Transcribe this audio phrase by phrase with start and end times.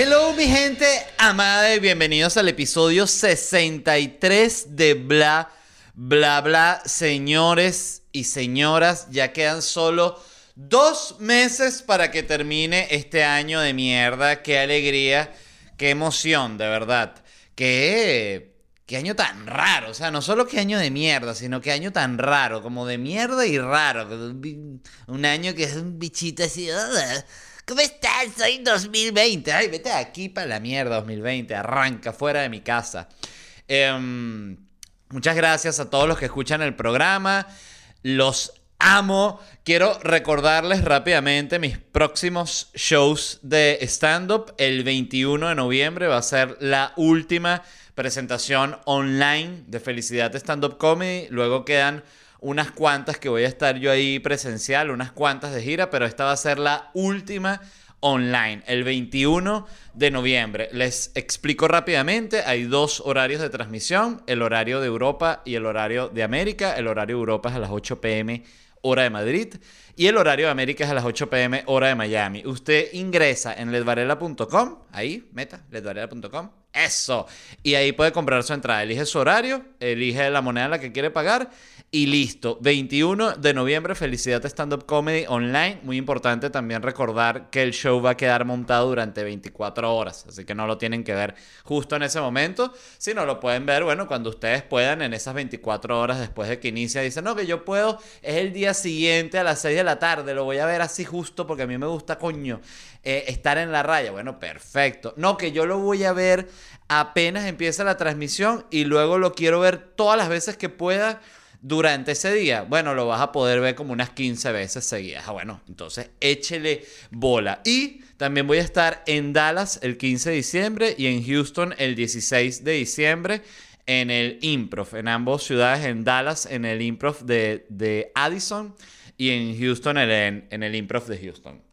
[0.00, 0.86] Hello mi gente
[1.18, 5.50] amada y bienvenidos al episodio 63 de Bla
[5.92, 6.80] Bla Bla.
[6.84, 10.22] Señores y señoras, ya quedan solo
[10.54, 14.40] dos meses para que termine este año de mierda.
[14.40, 15.34] Qué alegría,
[15.76, 17.16] qué emoción, de verdad.
[17.56, 18.54] Qué,
[18.86, 19.90] qué año tan raro.
[19.90, 22.98] O sea, no solo qué año de mierda, sino qué año tan raro, como de
[22.98, 24.06] mierda y raro.
[25.08, 26.68] Un año que es un bichito así.
[27.68, 28.28] ¿Cómo estás?
[28.34, 29.52] Soy 2020.
[29.52, 31.54] Ay, vete aquí para la mierda 2020.
[31.54, 33.10] Arranca fuera de mi casa.
[33.68, 34.56] Em,
[35.10, 37.46] muchas gracias a todos los que escuchan el programa.
[38.02, 39.38] Los amo.
[39.64, 44.54] Quiero recordarles rápidamente mis próximos shows de stand-up.
[44.56, 47.62] El 21 de noviembre va a ser la última
[47.94, 51.26] presentación online de Felicidad Stand-up Comedy.
[51.28, 52.02] Luego quedan
[52.40, 56.24] unas cuantas que voy a estar yo ahí presencial, unas cuantas de gira, pero esta
[56.24, 57.60] va a ser la última
[58.00, 60.68] online, el 21 de noviembre.
[60.72, 66.08] Les explico rápidamente, hay dos horarios de transmisión, el horario de Europa y el horario
[66.08, 66.76] de América.
[66.76, 68.44] El horario de Europa es a las 8 pm
[68.82, 69.54] hora de Madrid
[69.96, 72.44] y el horario de América es a las 8 pm hora de Miami.
[72.46, 77.26] Usted ingresa en ledvarela.com, ahí, meta, ledvarela.com, eso.
[77.62, 80.92] Y ahí puede comprar su entrada, elige su horario, elige la moneda en la que
[80.92, 81.50] quiere pagar
[81.90, 82.58] y listo.
[82.60, 85.80] 21 de noviembre, Felicidad Stand Up Comedy Online.
[85.82, 90.26] Muy importante también recordar que el show va a quedar montado durante 24 horas.
[90.28, 92.74] Así que no lo tienen que ver justo en ese momento.
[92.98, 96.68] Sino lo pueden ver, bueno, cuando ustedes puedan en esas 24 horas después de que
[96.68, 97.00] inicia.
[97.00, 100.34] Dicen, no, que yo puedo, es el día siguiente a las 6 de la tarde.
[100.34, 102.60] Lo voy a ver así justo porque a mí me gusta, coño,
[103.02, 104.10] eh, estar en la raya.
[104.10, 105.14] Bueno, perfecto.
[105.16, 106.48] No, que yo lo voy a ver
[106.88, 111.20] apenas empieza la transmisión y luego lo quiero ver todas las veces que pueda
[111.60, 115.24] durante ese día, bueno, lo vas a poder ver como unas 15 veces seguidas.
[115.26, 117.62] Ah, bueno, entonces échele bola.
[117.64, 121.96] Y también voy a estar en Dallas el 15 de diciembre y en Houston el
[121.96, 123.42] 16 de diciembre
[123.86, 128.76] en el Improv, en ambas ciudades, en Dallas en el Improv de, Addison
[129.16, 131.67] y en Houston en, en el Improv de Houston.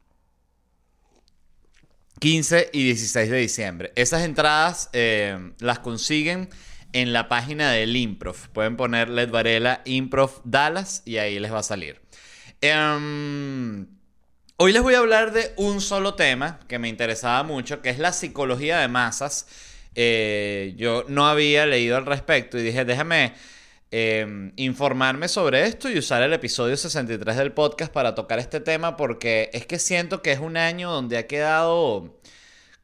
[2.25, 3.91] 15 y 16 de diciembre.
[3.95, 6.49] Esas entradas eh, las consiguen
[6.91, 8.49] en la página del Improv.
[8.51, 12.01] Pueden poner Led Varela Improv Dallas y ahí les va a salir.
[12.61, 13.85] Em,
[14.57, 17.99] hoy les voy a hablar de un solo tema que me interesaba mucho, que es
[17.99, 19.45] la psicología de masas.
[19.93, 23.35] Eh, yo no había leído al respecto y dije, déjame
[23.91, 28.97] em, informarme sobre esto y usar el episodio 63 del podcast para tocar este tema
[28.97, 32.19] porque es que siento que es un año donde ha quedado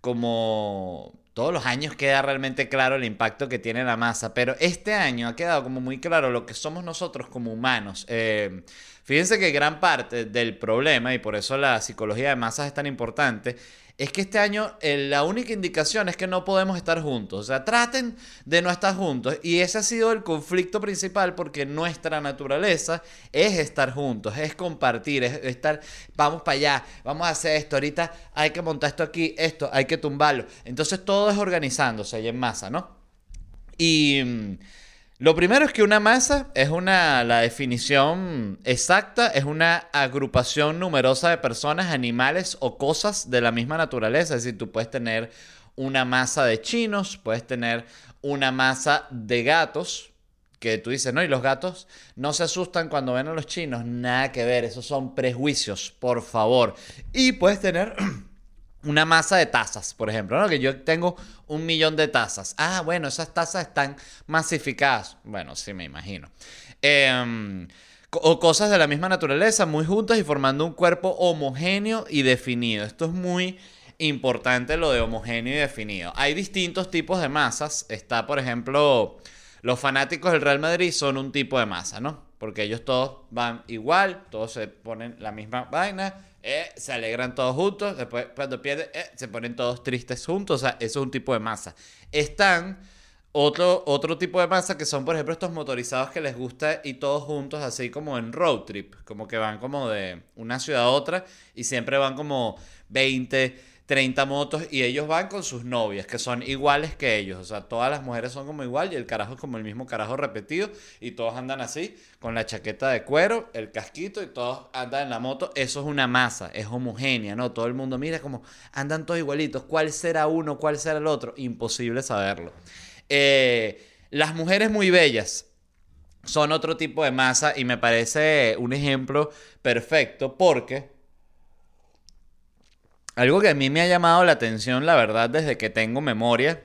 [0.02, 4.94] como todos los años queda realmente claro el impacto que tiene la masa, pero este
[4.94, 8.06] año ha quedado como muy claro lo que somos nosotros como humanos.
[8.10, 8.64] Eh,
[9.04, 12.86] fíjense que gran parte del problema, y por eso la psicología de masas es tan
[12.86, 13.56] importante,
[14.02, 17.42] es que este año la única indicación es que no podemos estar juntos.
[17.42, 19.38] O sea, traten de no estar juntos.
[19.44, 25.24] Y ese ha sido el conflicto principal porque nuestra naturaleza es estar juntos, es compartir,
[25.24, 25.82] es estar,
[26.16, 29.86] vamos para allá, vamos a hacer esto, ahorita hay que montar esto aquí, esto, hay
[29.86, 30.48] que tumbarlo.
[30.66, 32.98] Entonces todo es organizándose y en masa, ¿no?
[33.78, 34.58] Y...
[35.22, 41.30] Lo primero es que una masa es una, la definición exacta, es una agrupación numerosa
[41.30, 44.36] de personas, animales o cosas de la misma naturaleza.
[44.36, 45.30] Es decir, tú puedes tener
[45.76, 47.86] una masa de chinos, puedes tener
[48.24, 50.10] una masa de gatos,
[50.58, 53.86] que tú dices, no, y los gatos no se asustan cuando ven a los chinos.
[53.86, 56.74] Nada que ver, esos son prejuicios, por favor.
[57.14, 57.96] Y puedes tener
[58.84, 60.50] una masa de tazas, por ejemplo, ¿no?
[60.50, 61.16] Que yo tengo
[61.48, 62.56] un millón de tazas.
[62.58, 63.96] Ah, bueno, esas tazas están
[64.28, 65.18] masificadas.
[65.24, 66.30] Bueno, sí, me imagino.
[66.82, 67.68] Em,
[68.12, 72.84] o cosas de la misma naturaleza, muy juntas y formando un cuerpo homogéneo y definido.
[72.86, 73.60] Esto es muy
[74.00, 76.12] importante lo de homogéneo y definido.
[76.16, 77.86] Hay distintos tipos de masas.
[77.90, 79.18] Está, por ejemplo,
[79.62, 82.24] los fanáticos del Real Madrid son un tipo de masa, ¿no?
[82.40, 87.56] Porque ellos todos van igual, todos se ponen la misma vaina eh, se alegran todos
[87.56, 91.12] juntos, después cuando pierden, eh, se ponen todos tristes juntos, o sea, eso es un
[91.12, 91.76] tipo de masa.
[92.12, 92.80] Están
[93.34, 96.96] otro, otro tipo de masa que son, por ejemplo, estos motorizados que les gusta y
[96.96, 100.90] todos juntos, así como en road trip, como que van como de una ciudad a
[100.90, 102.58] otra y siempre van como
[102.90, 103.58] 20,
[103.92, 107.38] 30 motos y ellos van con sus novias, que son iguales que ellos.
[107.42, 109.86] O sea, todas las mujeres son como igual y el carajo es como el mismo
[109.86, 110.70] carajo repetido
[111.02, 115.10] y todos andan así, con la chaqueta de cuero, el casquito y todos andan en
[115.10, 115.52] la moto.
[115.56, 117.52] Eso es una masa, es homogénea, ¿no?
[117.52, 119.64] Todo el mundo mira como andan todos igualitos.
[119.64, 120.58] ¿Cuál será uno?
[120.58, 121.34] ¿Cuál será el otro?
[121.36, 122.54] Imposible saberlo.
[123.10, 125.48] Eh, las mujeres muy bellas
[126.24, 130.91] son otro tipo de masa y me parece un ejemplo perfecto porque
[133.16, 136.64] algo que a mí me ha llamado la atención, la verdad, desde que tengo memoria,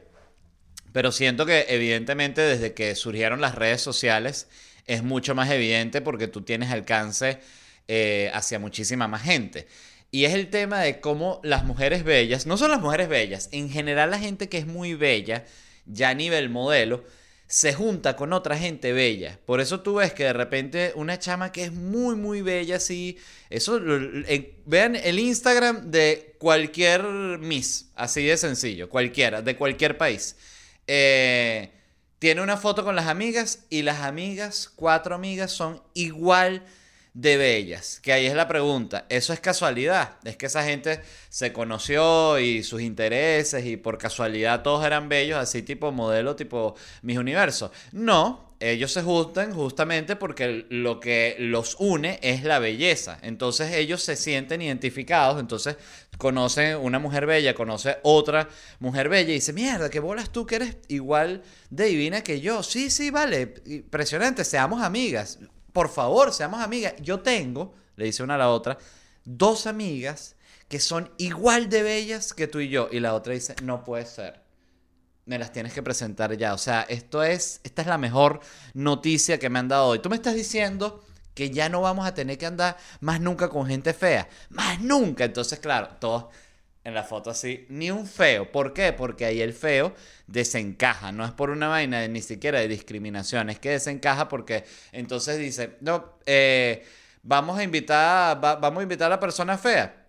[0.93, 4.49] pero siento que evidentemente desde que surgieron las redes sociales
[4.87, 7.41] es mucho más evidente porque tú tienes alcance
[7.89, 9.67] eh, hacia muchísima más gente.
[10.11, 13.69] Y es el tema de cómo las mujeres bellas, no son las mujeres bellas, en
[13.69, 15.45] general la gente que es muy bella,
[15.85, 17.05] ya a nivel modelo,
[17.49, 19.39] se junta con otra gente bella.
[19.47, 23.19] Por eso tú ves que de repente una chama que es muy, muy bella, así.
[23.51, 23.81] Eso,
[24.65, 30.37] vean el Instagram de cualquier Miss, así de sencillo, cualquiera, de cualquier país.
[30.87, 31.71] Eh,
[32.19, 36.65] tiene una foto con las amigas y las amigas, cuatro amigas, son igual
[37.17, 37.99] de bellas.
[38.03, 39.07] Que ahí es la pregunta.
[39.09, 40.19] ¿Eso es casualidad?
[40.25, 45.39] ¿Es que esa gente se conoció y sus intereses y por casualidad todos eran bellos,
[45.39, 47.71] así tipo modelo, tipo mis universos?
[47.91, 53.19] No, ellos se juntan justamente porque lo que los une es la belleza.
[53.23, 55.79] Entonces ellos se sienten identificados, entonces
[56.19, 60.57] conocen una mujer bella, conoce otra mujer bella y dice, mierda, qué bolas tú que
[60.57, 62.63] eres igual de divina que yo.
[62.63, 65.39] Sí, sí, vale, impresionante, seamos amigas
[65.77, 66.95] por favor, seamos amigas.
[67.03, 68.79] Yo tengo, le dice una a la otra,
[69.27, 70.35] dos amigas
[70.69, 72.89] que son igual de bellas que tú y yo.
[72.91, 74.41] Y la otra dice, no puede ser.
[75.27, 76.55] Me las tienes que presentar ya.
[76.55, 78.41] O sea, esto es, esta es la mejor
[78.73, 79.99] noticia que me han dado hoy.
[79.99, 83.67] Tú me estás diciendo que ya no vamos a tener que andar más nunca con
[83.67, 84.31] gente fea.
[84.49, 85.27] Más nunca.
[85.27, 86.29] Entonces, claro, todos
[86.87, 88.53] en la foto así, ni un feo.
[88.53, 88.93] ¿Por qué?
[88.93, 89.93] Porque ahí el feo
[90.29, 91.11] desencaja.
[91.11, 95.79] No es por una vaina ni siquiera de discriminación, es que desencaja porque entonces dice,
[95.81, 96.87] no, eh,
[97.25, 100.07] vamos a invitar, vamos a invitar a la persona fea.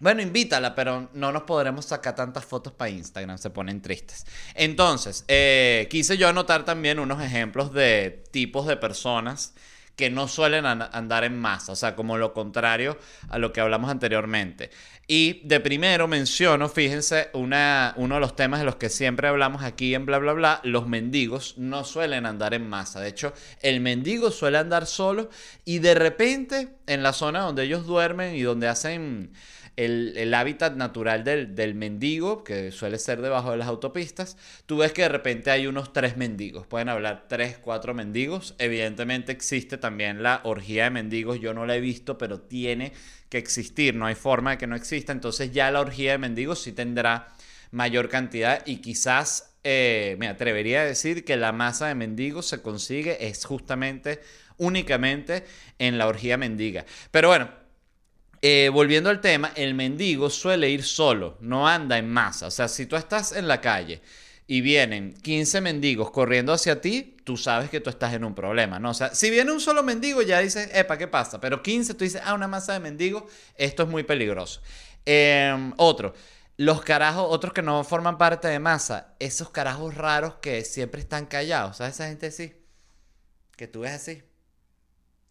[0.00, 4.26] Bueno, invítala, pero no nos podremos sacar tantas fotos para Instagram, se ponen tristes.
[4.56, 9.54] Entonces, eh, quise yo anotar también unos ejemplos de tipos de personas
[10.00, 12.96] que no suelen andar en masa, o sea, como lo contrario
[13.28, 14.70] a lo que hablamos anteriormente.
[15.06, 19.62] Y de primero menciono, fíjense, una, uno de los temas de los que siempre hablamos
[19.62, 23.00] aquí en bla bla bla, los mendigos no suelen andar en masa.
[23.00, 25.28] De hecho, el mendigo suele andar solo
[25.66, 29.32] y de repente en la zona donde ellos duermen y donde hacen
[29.76, 34.36] el, hábitat natural del, mendigo, que suele ser debajo de las autopistas,
[34.66, 36.66] tú ves que de repente hay unos tres mendigos.
[36.66, 38.54] Pueden hablar tres, cuatro mendigos.
[38.58, 41.40] Evidentemente existe también la orgía de mendigos.
[41.40, 42.92] Yo no la he visto, pero tiene
[43.28, 43.94] que existir.
[43.94, 45.12] No hay forma de que no exista.
[45.12, 47.28] Entonces ya la orgía de mendigos sí tendrá
[47.70, 52.62] mayor cantidad y quizás eh, me atrevería a decir que la masa de mendigos se
[52.62, 54.20] consigue es justamente
[54.56, 55.44] únicamente
[55.78, 56.84] en la orgía mendiga.
[57.10, 57.59] Pero bueno,
[58.42, 62.46] eh, volviendo al tema, el mendigo suele ir solo, no anda en masa.
[62.46, 64.00] O sea, si tú estás en la calle
[64.46, 68.78] y vienen 15 mendigos corriendo hacia ti, tú sabes que tú estás en un problema,
[68.78, 68.90] ¿no?
[68.90, 71.40] O sea, si viene un solo mendigo, ya dices, epa, ¿qué pasa?
[71.40, 73.24] Pero 15, tú dices, ah, una masa de mendigos,
[73.56, 74.62] esto es muy peligroso.
[75.04, 76.14] Em, otro,
[76.56, 81.26] los carajos, otros que no forman parte de masa, esos carajos raros que siempre están
[81.26, 81.94] callados, ¿sabes?
[81.94, 82.54] Esa gente así,
[83.56, 84.22] que tú ves así.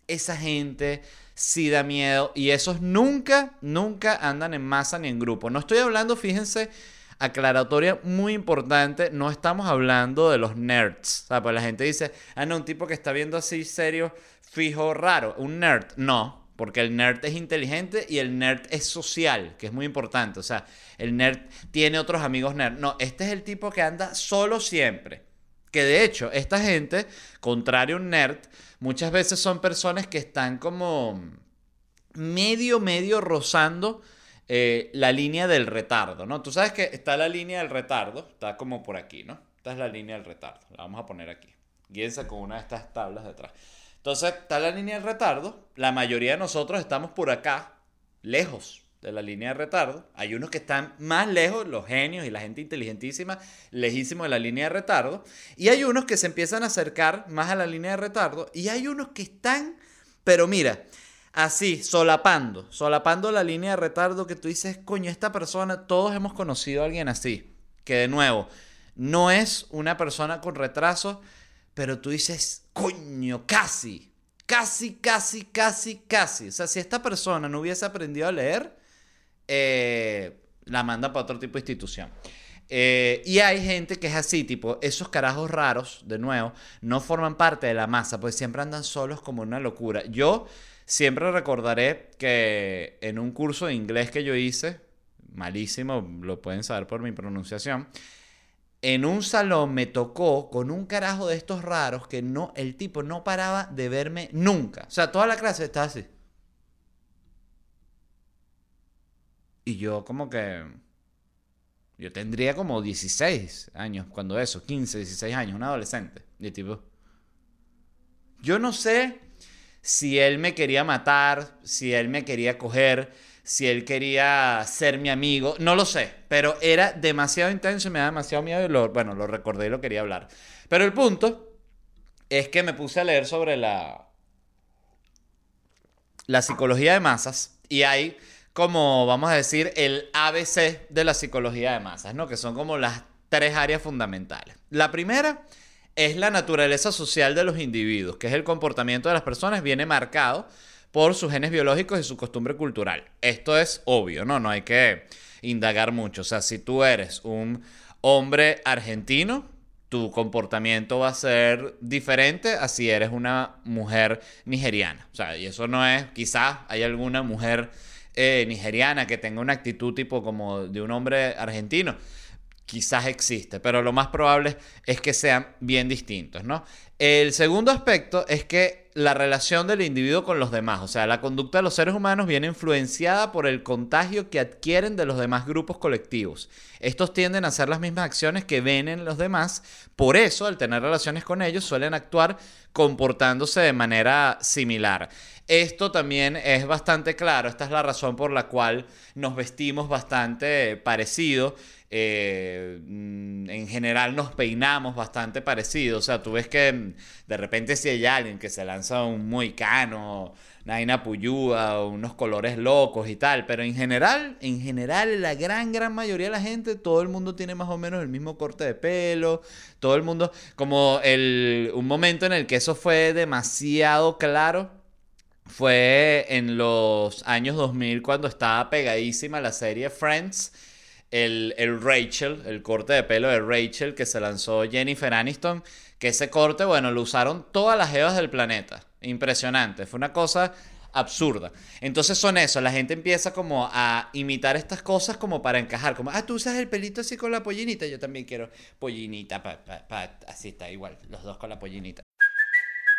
[0.07, 1.03] Esa gente
[1.39, 5.50] sí da miedo y esos nunca, nunca andan en masa ni en grupo.
[5.50, 6.69] No estoy hablando, fíjense,
[7.18, 11.24] aclaratoria muy importante, no estamos hablando de los nerds.
[11.24, 14.13] O sea, pues la gente dice, ah, no, un tipo que está viendo así serio,
[14.41, 15.86] fijo, raro, un nerd.
[15.95, 20.42] No, porque el nerd es inteligente y el nerd es social, que es muy importante.
[20.42, 20.66] O sea,
[20.97, 21.40] el nerd
[21.71, 22.80] tiene otros amigos nerd.
[22.80, 25.29] No, este es el tipo que anda solo siempre.
[25.71, 27.06] Que de hecho, esta gente,
[27.40, 28.38] contrario a un nerd,
[28.80, 31.21] muchas veces son personas que están como
[32.14, 34.02] medio, medio rozando
[34.47, 36.42] eh, la línea del retardo, ¿no?
[36.42, 39.40] Tú sabes que está la línea del retardo, está como por aquí, ¿no?
[39.57, 41.54] Esta es la línea del retardo, la vamos a poner aquí.
[41.90, 43.52] Guíense con una de estas tablas detrás.
[43.97, 47.73] Entonces, está la línea del retardo, la mayoría de nosotros estamos por acá,
[48.21, 50.09] lejos, de la línea de retardo.
[50.13, 53.39] Hay unos que están más lejos, los genios y la gente inteligentísima,
[53.71, 55.23] lejísimo de la línea de retardo.
[55.56, 58.49] Y hay unos que se empiezan a acercar más a la línea de retardo.
[58.53, 59.77] Y hay unos que están,
[60.23, 60.83] pero mira,
[61.31, 66.33] así, solapando, solapando la línea de retardo que tú dices, coño, esta persona, todos hemos
[66.33, 67.56] conocido a alguien así.
[67.85, 68.49] Que de nuevo,
[68.95, 71.21] no es una persona con retraso,
[71.73, 74.13] pero tú dices, coño, casi.
[74.45, 76.47] Casi, casi, casi, casi.
[76.47, 78.79] O sea, si esta persona no hubiese aprendido a leer,
[79.49, 82.09] eh, la manda para otro tipo de institución.
[82.69, 87.35] Eh, y hay gente que es así, tipo, esos carajos raros, de nuevo, no forman
[87.35, 90.06] parte de la masa, pues siempre andan solos como una locura.
[90.06, 90.45] Yo
[90.85, 94.79] siempre recordaré que en un curso de inglés que yo hice,
[95.33, 97.87] malísimo, lo pueden saber por mi pronunciación,
[98.81, 103.03] en un salón me tocó con un carajo de estos raros que no, el tipo
[103.03, 104.85] no paraba de verme nunca.
[104.87, 106.06] O sea, toda la clase estaba así.
[109.69, 110.64] Y yo como que...
[111.99, 116.23] Yo tendría como 16 años cuando eso, 15, 16 años, un adolescente.
[116.40, 116.81] Y tipo...
[118.42, 119.19] Yo no sé
[119.81, 125.09] si él me quería matar, si él me quería coger, si él quería ser mi
[125.09, 128.90] amigo, no lo sé, pero era demasiado intenso y me da demasiado miedo y lo,
[128.90, 130.30] bueno, lo recordé y lo quería hablar.
[130.68, 131.59] Pero el punto
[132.28, 134.07] es que me puse a leer sobre la,
[136.26, 138.18] la psicología de masas y hay
[138.59, 142.28] como, vamos a decir, el ABC de la psicología de masas, ¿no?
[142.28, 144.54] Que son como las tres áreas fundamentales.
[144.69, 145.44] La primera
[145.95, 149.85] es la naturaleza social de los individuos, que es el comportamiento de las personas, viene
[149.85, 150.45] marcado
[150.92, 153.06] por sus genes biológicos y su costumbre cultural.
[153.21, 154.42] Esto es obvio, ¿no?
[154.42, 155.07] No hay que
[155.42, 156.19] indagar mucho.
[156.19, 157.63] O sea, si tú eres un
[158.01, 159.45] hombre argentino,
[159.87, 165.07] tu comportamiento va a ser diferente a si eres una mujer nigeriana.
[165.13, 167.71] O sea, y eso no es, quizás hay alguna mujer
[168.21, 171.95] eh, nigeriana que tenga una actitud tipo como de un hombre argentino.
[172.66, 176.66] Quizás existe, pero lo más probable es que sean bien distintos, ¿no?
[176.99, 181.21] El segundo aspecto es que la relación del individuo con los demás, o sea, la
[181.21, 185.45] conducta de los seres humanos viene influenciada por el contagio que adquieren de los demás
[185.45, 186.49] grupos colectivos.
[186.81, 189.64] Estos tienden a hacer las mismas acciones que ven en los demás,
[189.95, 192.38] por eso al tener relaciones con ellos suelen actuar
[192.73, 195.07] comportándose de manera similar.
[195.49, 200.77] Esto también es bastante claro, esta es la razón por la cual nos vestimos bastante
[200.77, 201.56] parecido
[201.91, 205.97] eh, mm, en general nos peinamos bastante parecido.
[205.99, 206.94] O sea, tú ves que mm,
[207.27, 210.33] de repente si hay alguien que se lanza un moicano,
[210.65, 215.95] una puyúa, unos colores locos y tal, pero en general, en general, la gran, gran
[215.95, 218.75] mayoría de la gente, todo el mundo tiene más o menos el mismo corte de
[218.75, 219.41] pelo,
[219.79, 224.79] todo el mundo, como el, un momento en el que eso fue demasiado claro
[225.49, 230.53] fue en los años 2000 cuando estaba pegadísima la serie Friends
[231.11, 235.63] el, Rachel, el corte de pelo de Rachel que se lanzó Jennifer Aniston,
[235.97, 238.83] que ese corte, bueno, lo usaron todas las evas del planeta.
[239.01, 240.53] Impresionante, fue una cosa
[240.91, 241.51] absurda.
[241.81, 246.11] Entonces son eso, la gente empieza como a imitar estas cosas como para encajar, como,
[246.11, 249.41] ah, tú usas el pelito así con la pollinita, yo también quiero pollinita,
[250.27, 252.03] así está igual, los dos con la pollinita.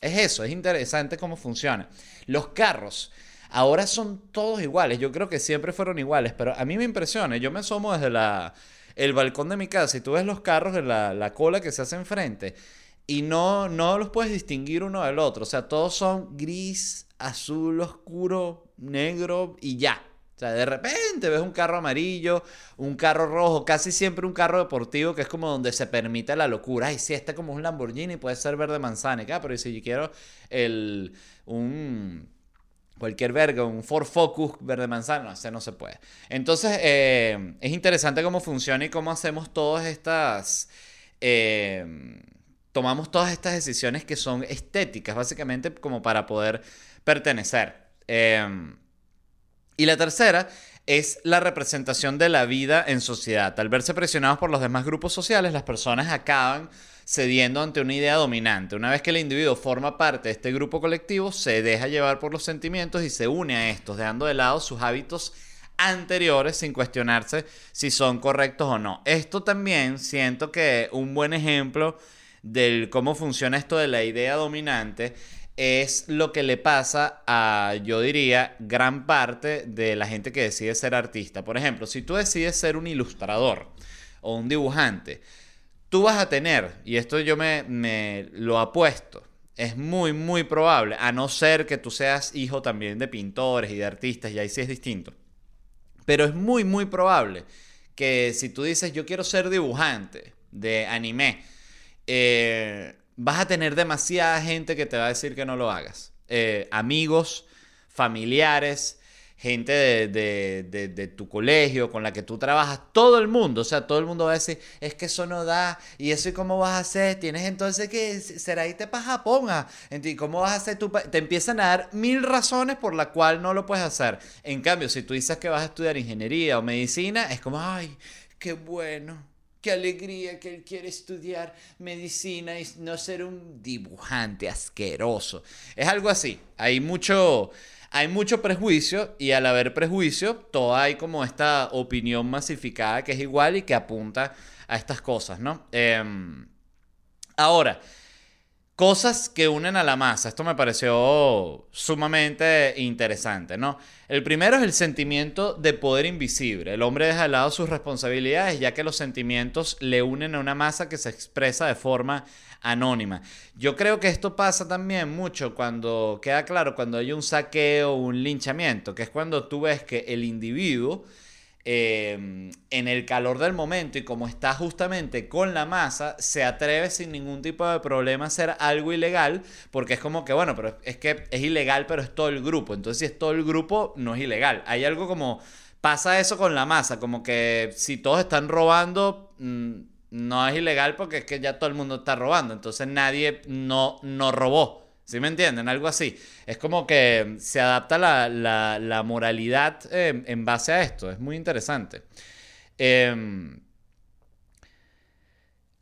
[0.00, 1.88] Es eso, es interesante cómo funciona.
[2.26, 3.12] Los carros
[3.50, 4.98] ahora son todos iguales.
[4.98, 7.36] Yo creo que siempre fueron iguales, pero a mí me impresiona.
[7.36, 8.54] Yo me asomo desde la,
[8.94, 11.72] el balcón de mi casa y tú ves los carros en la, la cola que
[11.72, 12.54] se hace enfrente
[13.06, 15.42] y no, no los puedes distinguir uno del otro.
[15.42, 20.02] O sea, todos son gris, azul oscuro, negro y ya.
[20.38, 22.44] O sea, de repente ves un carro amarillo,
[22.76, 26.46] un carro rojo, casi siempre un carro deportivo que es como donde se permite la
[26.46, 26.86] locura.
[26.86, 29.26] Ay, sí, este como un Lamborghini puede ser verde manzana.
[29.32, 30.12] Ah, pero si yo quiero
[30.48, 31.12] el,
[31.44, 32.28] un,
[33.00, 35.98] cualquier verga, un Ford Focus verde manzana, no, ese no se puede.
[36.28, 40.68] Entonces, eh, es interesante cómo funciona y cómo hacemos todas estas...
[41.20, 42.22] Eh,
[42.70, 46.62] tomamos todas estas decisiones que son estéticas, básicamente como para poder
[47.02, 47.88] pertenecer.
[48.06, 48.46] Eh,
[49.78, 50.50] y la tercera
[50.86, 53.58] es la representación de la vida en sociedad.
[53.58, 56.68] Al verse presionados por los demás grupos sociales, las personas acaban
[57.06, 58.74] cediendo ante una idea dominante.
[58.76, 62.32] Una vez que el individuo forma parte de este grupo colectivo, se deja llevar por
[62.32, 65.32] los sentimientos y se une a estos, dejando de lado sus hábitos
[65.76, 69.00] anteriores sin cuestionarse si son correctos o no.
[69.04, 71.98] Esto también siento que un buen ejemplo
[72.42, 75.14] del cómo funciona esto de la idea dominante
[75.58, 80.72] es lo que le pasa a, yo diría, gran parte de la gente que decide
[80.76, 81.44] ser artista.
[81.44, 83.66] Por ejemplo, si tú decides ser un ilustrador
[84.20, 85.20] o un dibujante,
[85.88, 89.24] tú vas a tener, y esto yo me, me lo apuesto,
[89.56, 93.76] es muy, muy probable, a no ser que tú seas hijo también de pintores y
[93.78, 95.12] de artistas, y ahí sí es distinto.
[96.04, 97.44] Pero es muy, muy probable
[97.96, 101.42] que si tú dices, yo quiero ser dibujante de anime,
[102.06, 106.12] eh, vas a tener demasiada gente que te va a decir que no lo hagas.
[106.28, 107.46] Eh, amigos,
[107.88, 109.00] familiares,
[109.36, 110.08] gente de,
[110.88, 114.06] de- tu colegio, con la que tú trabajas, todo el mundo, o sea, todo el
[114.06, 116.78] mundo va a decir, es que eso no da, y eso y cómo vas a
[116.78, 119.66] hacer, tienes entonces que, será irte para Japón, ah,
[120.16, 123.42] ¿cómo vas a hacer tu pa-?" Te empiezan a dar mil razones por la cual
[123.42, 124.18] no lo puedes hacer.
[124.42, 127.96] En cambio, si tú dices que vas a estudiar ingeniería o medicina, es como, ay,
[128.38, 129.27] qué bueno.
[129.60, 135.42] Qué alegría que él quiere estudiar medicina y no ser un dibujante asqueroso.
[135.74, 136.38] Es algo así.
[136.56, 137.50] Hay mucho,
[137.90, 143.18] hay mucho prejuicio y al haber prejuicio, todo hay como esta opinión masificada que es
[143.18, 144.34] igual y que apunta
[144.68, 145.66] a estas cosas, ¿no?
[145.72, 146.46] Em,
[147.36, 147.80] ahora,
[148.78, 150.28] Cosas que unen a la masa.
[150.28, 153.76] Esto me pareció sumamente interesante, ¿no?
[154.06, 156.74] El primero es el sentimiento de poder invisible.
[156.74, 160.54] El hombre deja de lado sus responsabilidades ya que los sentimientos le unen a una
[160.54, 162.24] masa que se expresa de forma
[162.60, 163.20] anónima.
[163.56, 168.22] Yo creo que esto pasa también mucho cuando queda claro cuando hay un saqueo un
[168.22, 171.04] linchamiento, que es cuando tú ves que el individuo
[171.70, 176.88] eh, en el calor del momento y como está justamente con la masa, se atreve
[176.88, 180.78] sin ningún tipo de problema a hacer algo ilegal, porque es como que, bueno, pero
[180.82, 182.72] es que es ilegal, pero es todo el grupo.
[182.72, 184.62] Entonces, si es todo el grupo, no es ilegal.
[184.66, 185.42] Hay algo como,
[185.82, 189.34] pasa eso con la masa, como que si todos están robando...
[189.38, 189.72] mm,
[190.10, 193.98] no es ilegal porque es que ya todo el mundo está robando, entonces nadie no,
[194.02, 194.87] no robó.
[195.08, 195.68] ¿Sí me entienden?
[195.68, 196.16] Algo así.
[196.46, 201.10] Es como que se adapta la, la- moralidad eh, en base a esto.
[201.10, 202.02] Es muy interesante.
[202.78, 203.60] Em,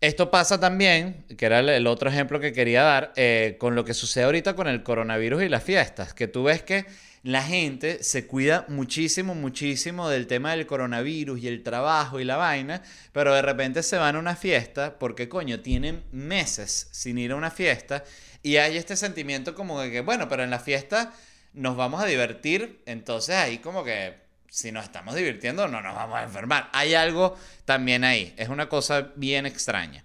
[0.00, 3.84] esto pasa también, que era el, el otro ejemplo que quería dar, eh, con lo
[3.84, 6.84] que sucede ahorita con el coronavirus y las fiestas, que tú ves que
[7.22, 12.36] la gente se cuida muchísimo, muchísimo del tema del coronavirus y el trabajo y la
[12.36, 17.32] vaina, pero de repente se van a una fiesta porque, coño, tienen meses sin ir
[17.32, 18.04] a una fiesta
[18.46, 21.12] y hay este sentimiento como de que, bueno, pero en la fiesta
[21.52, 24.14] nos vamos a divertir, entonces ahí como que
[24.48, 26.70] si nos estamos divirtiendo no nos vamos a enfermar.
[26.72, 30.04] Hay algo también ahí, es una cosa bien extraña.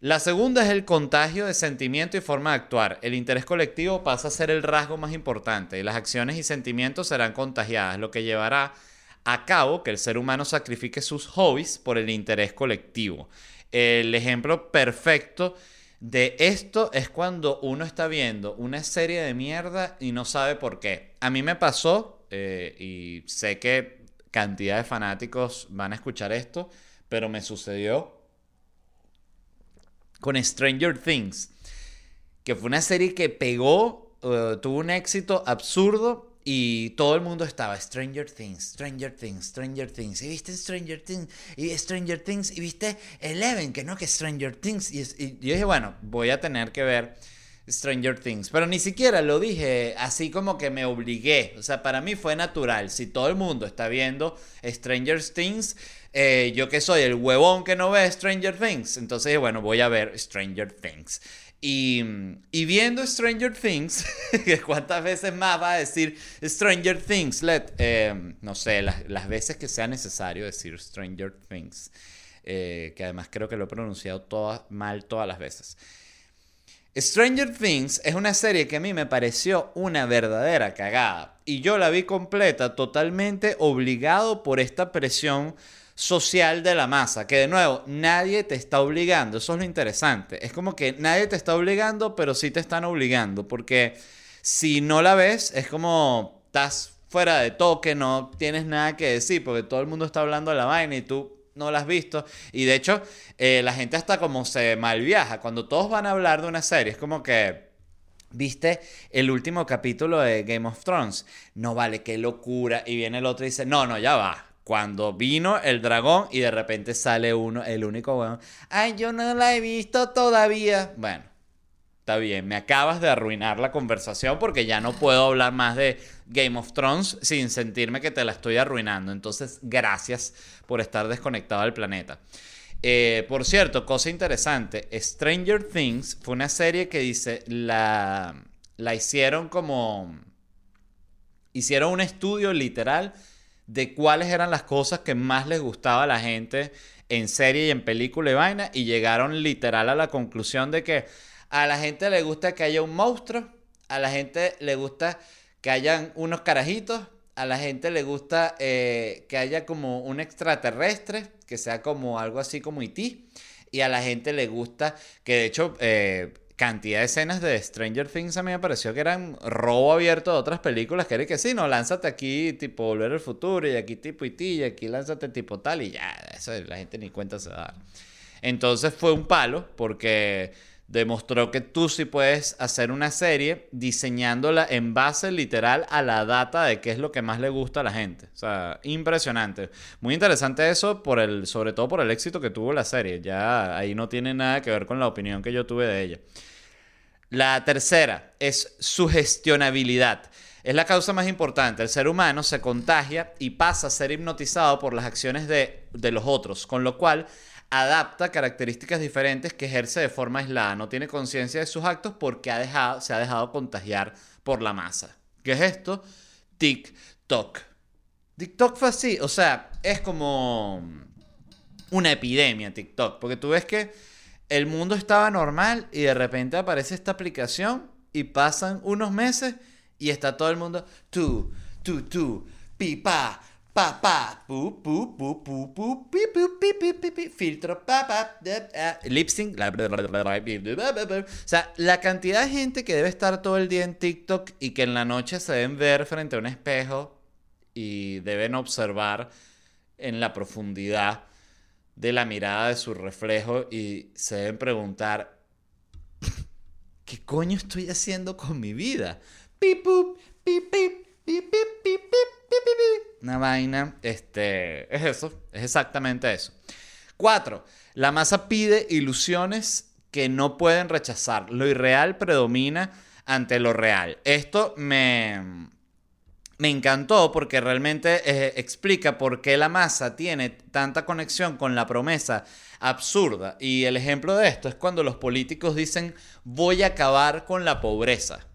[0.00, 2.98] La segunda es el contagio de sentimiento y forma de actuar.
[3.02, 7.08] El interés colectivo pasa a ser el rasgo más importante y las acciones y sentimientos
[7.08, 8.72] serán contagiadas, lo que llevará
[9.24, 13.28] a cabo que el ser humano sacrifique sus hobbies por el interés colectivo.
[13.70, 15.56] El ejemplo perfecto
[16.10, 20.78] de esto es cuando uno está viendo una serie de mierda y no sabe por
[20.78, 21.16] qué.
[21.18, 26.70] A mí me pasó, eh, y sé que cantidad de fanáticos van a escuchar esto,
[27.08, 28.20] pero me sucedió
[30.20, 31.50] con Stranger Things,
[32.44, 37.44] que fue una serie que pegó, eh, tuvo un éxito absurdo y todo el mundo
[37.44, 40.22] estaba Stranger Things, Stranger Things, Stranger Things.
[40.22, 41.28] ¿Y viste Stranger Things?
[41.56, 42.56] ¿Y Stranger Things?
[42.56, 43.72] ¿Y viste Eleven?
[43.72, 44.92] Que no, que Stranger Things.
[44.92, 45.02] Y,
[45.40, 47.16] yo dije, bueno, voy a tener que ver
[47.68, 48.50] Stranger Things.
[48.50, 51.56] Pero ni siquiera lo dije así como que me obligué.
[51.58, 52.90] O sea, para mí fue natural.
[52.90, 55.74] Si todo el mundo está viendo Stranger Things,
[56.12, 58.98] eh, yo que soy el huevón que no ve Stranger Things.
[58.98, 61.20] Entonces, dije, bueno, voy a ver Stranger Things.
[61.60, 62.04] Y,
[62.50, 64.04] y viendo Stranger Things,
[64.44, 69.28] que cuántas veces más va a decir Stranger Things, let, eh, no sé, las, las
[69.28, 71.90] veces que sea necesario decir Stranger Things,
[72.44, 75.76] eh, que además creo que lo he pronunciado todas, mal todas las veces.
[76.96, 81.38] Stranger Things es una serie que a mí me pareció una verdadera cagada.
[81.44, 85.54] Y yo la vi completa totalmente obligado por esta presión
[85.96, 87.26] social de la masa.
[87.26, 89.38] Que de nuevo, nadie te está obligando.
[89.38, 90.44] Eso es lo interesante.
[90.46, 93.48] Es como que nadie te está obligando, pero sí te están obligando.
[93.48, 93.98] Porque
[94.42, 99.42] si no la ves, es como estás fuera de toque, no tienes nada que decir,
[99.42, 102.24] porque todo el mundo está hablando de la vaina y tú no la has visto.
[102.52, 103.02] Y de hecho,
[103.38, 105.40] eh, la gente hasta como se malviaja.
[105.40, 107.66] Cuando todos van a hablar de una serie, es como que.
[108.32, 108.80] ¿Viste
[109.12, 111.24] el último capítulo de Game of Thrones?
[111.54, 112.82] No vale, qué locura.
[112.84, 114.45] Y viene el otro y dice, no, no, ya va.
[114.66, 118.40] Cuando vino el dragón y de repente sale uno, el único weón.
[118.68, 120.92] Ay, yo no la he visto todavía.
[120.96, 121.22] Bueno,
[122.00, 126.00] Está bien, me acabas de arruinar la conversación porque ya no puedo hablar más de
[126.26, 129.12] Game of Thrones sin sentirme que te la estoy arruinando.
[129.12, 130.34] Entonces, gracias
[130.66, 132.18] por estar desconectado del planeta.
[132.82, 138.34] Eh, por cierto, cosa interesante, Stranger Things fue una serie que dice, la,
[138.78, 140.18] la hicieron como...
[141.52, 143.14] Hicieron un estudio literal
[143.66, 146.72] de cuáles eran las cosas que más les gustaba a la gente
[147.08, 151.06] en serie y en película y vaina y llegaron literal a la conclusión de que
[151.50, 153.46] a la gente le gusta que haya un monstruo,
[153.88, 155.18] a la gente le gusta
[155.60, 157.02] que hayan unos carajitos,
[157.34, 162.40] a la gente le gusta eh, que haya como un extraterrestre, que sea como algo
[162.40, 162.98] así como IT,
[163.70, 165.76] y a la gente le gusta que de hecho...
[165.80, 170.32] eh, cantidad de escenas de Stranger Things a mí me pareció que eran robo abierto
[170.32, 173.76] de otras películas, que era que sí, no, lánzate aquí tipo Volver al Futuro y
[173.76, 177.38] aquí tipo IT y aquí lánzate tipo tal y ya, eso la gente ni cuenta
[177.38, 177.74] se da.
[178.40, 180.52] Entonces fue un palo porque
[180.88, 186.64] demostró que tú sí puedes hacer una serie diseñándola en base literal a la data
[186.64, 188.26] de qué es lo que más le gusta a la gente.
[188.26, 189.70] O sea, impresionante.
[190.00, 193.20] Muy interesante eso, por el, sobre todo por el éxito que tuvo la serie.
[193.20, 196.18] Ya ahí no tiene nada que ver con la opinión que yo tuve de ella.
[197.30, 200.30] La tercera es sugestionabilidad.
[200.62, 201.82] Es la causa más importante.
[201.82, 206.12] El ser humano se contagia y pasa a ser hipnotizado por las acciones de, de
[206.12, 207.26] los otros, con lo cual
[207.70, 210.76] adapta características diferentes que ejerce de forma aislada.
[210.76, 214.72] No tiene conciencia de sus actos porque ha dejado, se ha dejado contagiar por la
[214.72, 215.16] masa.
[215.42, 216.02] ¿Qué es esto?
[216.58, 217.58] TikTok.
[218.36, 219.18] TikTok fue así.
[219.20, 220.82] O sea, es como
[221.90, 223.18] una epidemia TikTok.
[223.18, 223.92] Porque tú ves que
[224.48, 229.56] el mundo estaba normal y de repente aparece esta aplicación y pasan unos meses
[229.98, 231.52] y está todo el mundo tú,
[231.82, 233.40] tú, tú, pipa,
[233.76, 238.06] pa, pa, pu, pu, pu, pu, pu, pi, pu, pi, pi, pi, pi, filtro, pa,
[238.08, 238.38] pa.
[241.20, 244.70] O sea, la cantidad de gente que debe estar todo el día en TikTok y
[244.70, 247.20] que en la noche se deben ver frente a un espejo
[247.74, 249.28] y deben observar
[249.98, 251.24] en la profundidad
[251.96, 255.38] de la mirada de su reflejo y se deben preguntar,
[257.04, 259.20] ¿qué coño estoy haciendo con mi vida?
[259.58, 262.35] Pip, pip, pip, pip, pip, pip, pip,
[263.22, 266.52] una vaina, este, es eso, es exactamente eso.
[267.16, 271.50] Cuatro, la masa pide ilusiones que no pueden rechazar.
[271.50, 272.92] Lo irreal predomina
[273.24, 274.18] ante lo real.
[274.24, 275.68] Esto me,
[276.58, 281.86] me encantó porque realmente eh, explica por qué la masa tiene tanta conexión con la
[281.86, 282.44] promesa
[282.80, 283.56] absurda.
[283.60, 287.80] Y el ejemplo de esto es cuando los políticos dicen voy a acabar con la
[287.80, 288.46] pobreza.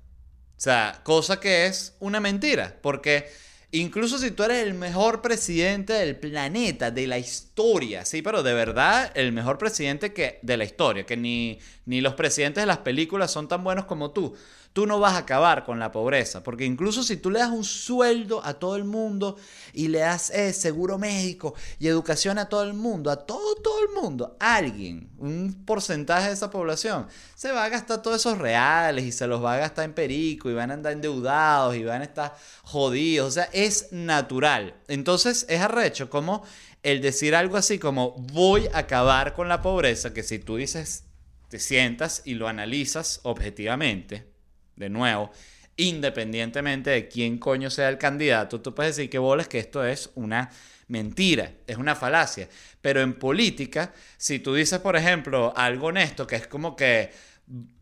[0.58, 3.32] O sea, cosa que es una mentira, porque
[3.74, 8.54] Incluso si tú eres el mejor presidente del planeta, de la historia, sí, pero de
[8.54, 12.80] verdad el mejor presidente que de la historia, que ni, ni los presidentes de las
[12.80, 14.36] películas son tan buenos como tú
[14.74, 17.64] tú no vas a acabar con la pobreza, porque incluso si tú le das un
[17.64, 19.36] sueldo a todo el mundo
[19.74, 23.84] y le das eh, seguro médico y educación a todo el mundo, a todo, todo
[23.84, 29.06] el mundo, alguien, un porcentaje de esa población, se va a gastar todos esos reales
[29.06, 32.02] y se los va a gastar en perico y van a andar endeudados y van
[32.02, 34.76] a estar jodidos, o sea, es natural.
[34.88, 36.44] Entonces es arrecho como
[36.84, 41.04] el decir algo así como voy a acabar con la pobreza, que si tú dices,
[41.50, 44.31] te sientas y lo analizas objetivamente,
[44.82, 45.32] de nuevo,
[45.78, 50.10] independientemente de quién coño sea el candidato, tú puedes decir que bolas que esto es
[50.16, 50.50] una
[50.88, 52.50] mentira, es una falacia.
[52.82, 57.12] Pero en política, si tú dices, por ejemplo, algo honesto, que es como que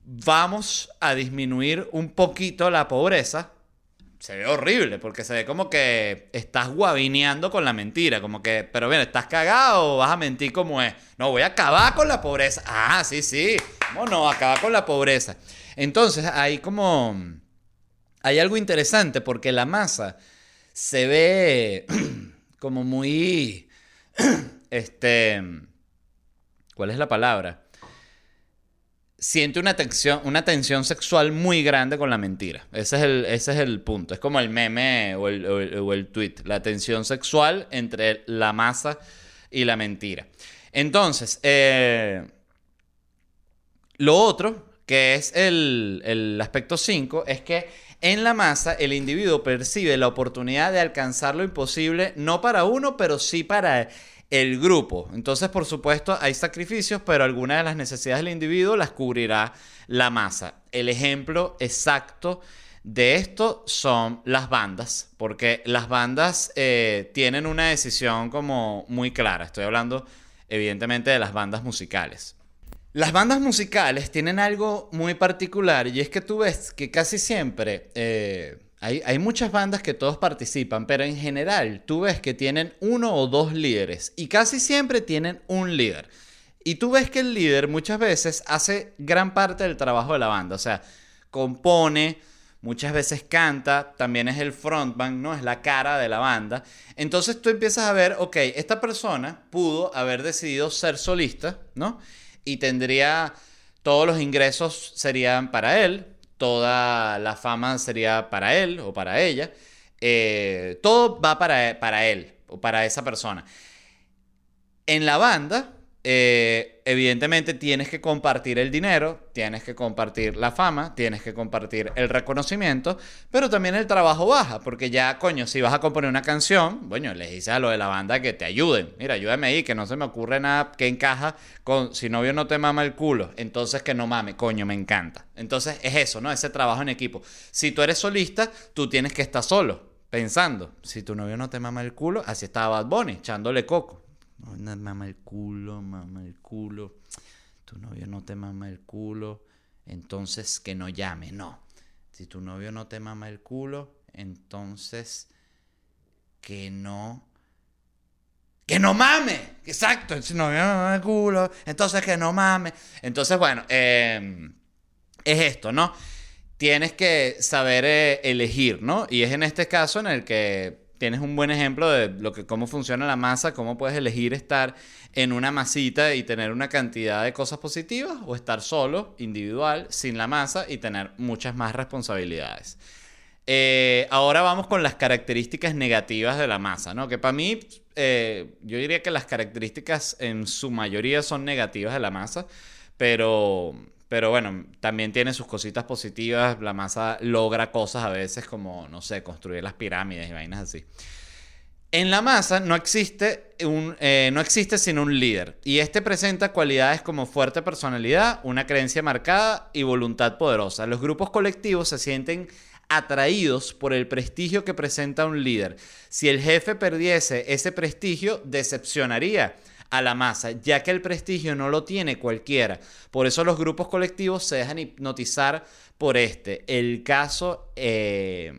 [0.06, 3.52] vamos a disminuir un poquito la pobreza,
[4.20, 8.68] se ve horrible, porque se ve como que estás guabineando con la mentira, como que,
[8.70, 10.94] pero bien, ¿estás cagado o vas a mentir como es?
[11.18, 12.62] No, voy a acabar con la pobreza.
[12.66, 13.56] Ah, sí, sí,
[13.88, 14.30] ¿cómo no?
[14.30, 15.38] Acabar con la pobreza.
[15.80, 17.16] Entonces, hay como...
[18.22, 20.18] Hay algo interesante porque la masa
[20.74, 21.86] se ve
[22.60, 23.70] como muy...
[24.70, 25.42] este...
[26.76, 27.64] ¿Cuál es la palabra?
[29.18, 32.68] Siente una tensión, una tensión sexual muy grande con la mentira.
[32.74, 34.14] Ese es el, ese es el punto.
[34.14, 36.36] Es como el meme o el, o el tweet.
[36.44, 39.00] La tensión sexual entre la masa
[39.50, 40.28] y la mentira.
[40.74, 42.28] Entonces, eh,
[43.96, 47.70] lo otro que es el, aspecto 5, es que
[48.02, 52.98] en la masa el individuo percibe la oportunidad de alcanzar lo imposible, no para uno,
[52.98, 53.88] pero sí para
[54.32, 55.08] el grupo.
[55.14, 59.54] Entonces, por supuesto, hay sacrificios, pero algunas de las necesidades del individuo las cubrirá
[59.86, 60.56] la masa.
[60.72, 62.42] El ejemplo exacto
[62.84, 69.46] de esto son las bandas, porque las bandas eh, tienen una decisión como muy clara.
[69.46, 70.08] Estoy hablando,
[70.48, 72.39] evidentemente, de las bandas musicales.
[72.94, 77.92] Las bandas musicales tienen algo muy particular y es que tú ves que casi siempre
[77.94, 83.14] eh, hay, muchas bandas que todos participan, pero en general tú ves que tienen uno
[83.14, 86.10] o dos líderes y casi siempre tienen un líder.
[86.64, 90.28] Y tú ves que el líder muchas veces hace gran parte del trabajo de la
[90.28, 90.82] banda, o sea,
[91.30, 92.20] compone,
[92.62, 95.34] muchas veces canta, también es el frontman, ¿no?
[95.34, 96.64] Es la cara de la banda.
[96.96, 102.00] Entonces tú empiezas a ver, ok, esta persona pudo haber decidido ser solista, ¿no?
[102.50, 103.34] Y tendría
[103.84, 106.06] todos los ingresos serían para él,
[106.38, 109.52] toda la fama sería para él o para ella,
[110.02, 113.46] eh, todo va para, para él o para esa persona.
[114.88, 120.96] En la banda, eh, evidentemente tienes que compartir el dinero, tienes que compartir la fama,
[120.96, 122.98] tienes que compartir el reconocimiento,
[123.30, 127.14] pero también el trabajo baja, porque ya, coño, si vas a componer una canción, bueno,
[127.14, 128.94] les dices a lo de la banda que te ayuden.
[128.98, 131.36] Mira, ayúdame ahí, que no se me ocurre nada que encaja
[131.66, 135.26] con si novio no te mama el culo, entonces que no mame, coño, me encanta.
[135.36, 136.32] Entonces es eso, ¿no?
[136.32, 137.22] Ese trabajo en equipo.
[137.52, 141.60] Si tú eres solista, tú tienes que estar solo, pensando, si tu novio no te
[141.60, 144.09] mama el culo, así estaba Bad Bunny, echándole coco.
[144.58, 146.98] No, mama el culo, mama el culo.
[147.66, 149.46] Tu novio no te mama el culo,
[149.86, 151.60] entonces que no llame, no.
[152.12, 155.28] Si tu novio no te mama el culo, entonces
[156.42, 157.28] que no.
[158.66, 159.58] ¡Que no mame!
[159.66, 162.74] Exacto, si novio no mama el culo, entonces que no mame.
[163.02, 164.54] Entonces, bueno, em,
[165.24, 165.94] es esto, ¿no?
[166.58, 169.08] Tienes que saber eh, elegir, ¿no?
[169.10, 172.46] Y es en este caso en el que tienes un buen ejemplo de lo que,
[172.46, 174.76] cómo funciona la masa, cómo puedes elegir estar
[175.14, 180.18] en una masita y tener una cantidad de cosas positivas o estar solo, individual, sin
[180.18, 182.78] la masa y tener muchas más responsabilidades.
[183.48, 187.08] Eh, ahora vamos con las características negativas de la masa, ¿no?
[187.08, 187.60] Que para mí,
[187.96, 192.46] eh, yo diría que las características en su mayoría son negativas de la masa,
[192.98, 193.74] pero
[194.10, 196.60] pero bueno, también tiene sus cositas positivas.
[196.60, 200.84] La masa logra cosas a veces como, no sé, construir las pirámides y vainas así.
[201.92, 205.60] En la masa no existe, un, eh, no existe sino un líder.
[205.64, 210.88] Y este presenta cualidades como fuerte personalidad, una creencia marcada y voluntad poderosa.
[210.88, 212.48] Los grupos colectivos se sienten
[212.90, 215.78] atraídos por el prestigio que presenta un líder.
[216.10, 219.56] Si el jefe perdiese ese prestigio, decepcionaría
[219.90, 222.80] a la masa, ya que el prestigio no lo tiene cualquiera.
[223.12, 225.66] Por eso los grupos colectivos se dejan hipnotizar
[225.98, 226.64] por este.
[226.68, 228.54] El caso eh,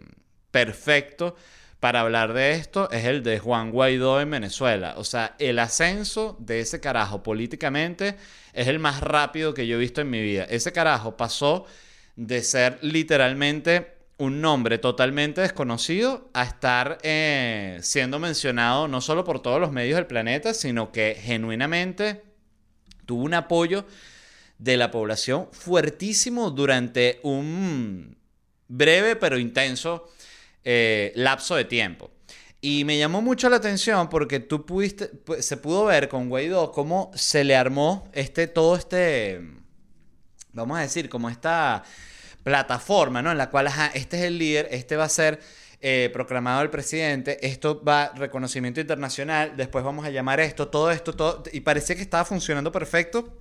[0.51, 1.37] perfecto
[1.79, 4.95] para hablar de esto es el de Juan Guaidó en Venezuela.
[4.99, 8.17] O sea, el ascenso de ese carajo políticamente
[8.53, 10.45] es el más rápido que yo he visto en mi vida.
[10.45, 11.65] Ese carajo pasó
[12.17, 19.41] de ser literalmente un nombre totalmente desconocido a estar eh, siendo mencionado no solo por
[19.41, 22.23] todos los medios del planeta, sino que genuinamente
[23.07, 23.87] tuvo un apoyo
[24.59, 28.19] de la población fuertísimo durante un
[28.69, 30.07] breve pero intenso
[30.65, 32.11] eh, lapso de tiempo.
[32.61, 37.11] Y me llamó mucho la atención porque tú pudiste, se pudo ver con Guaidó cómo
[37.15, 39.41] se le armó este, todo este,
[40.53, 41.85] vamos a decir, como esta
[42.43, 43.31] plataforma, ¿no?
[43.31, 45.41] En la cual, este es el líder, este va a ser
[45.81, 51.15] eh, proclamado el presidente, esto va reconocimiento internacional, después vamos a llamar esto, todo esto,
[51.15, 53.41] todo, y parecía que estaba funcionando perfecto,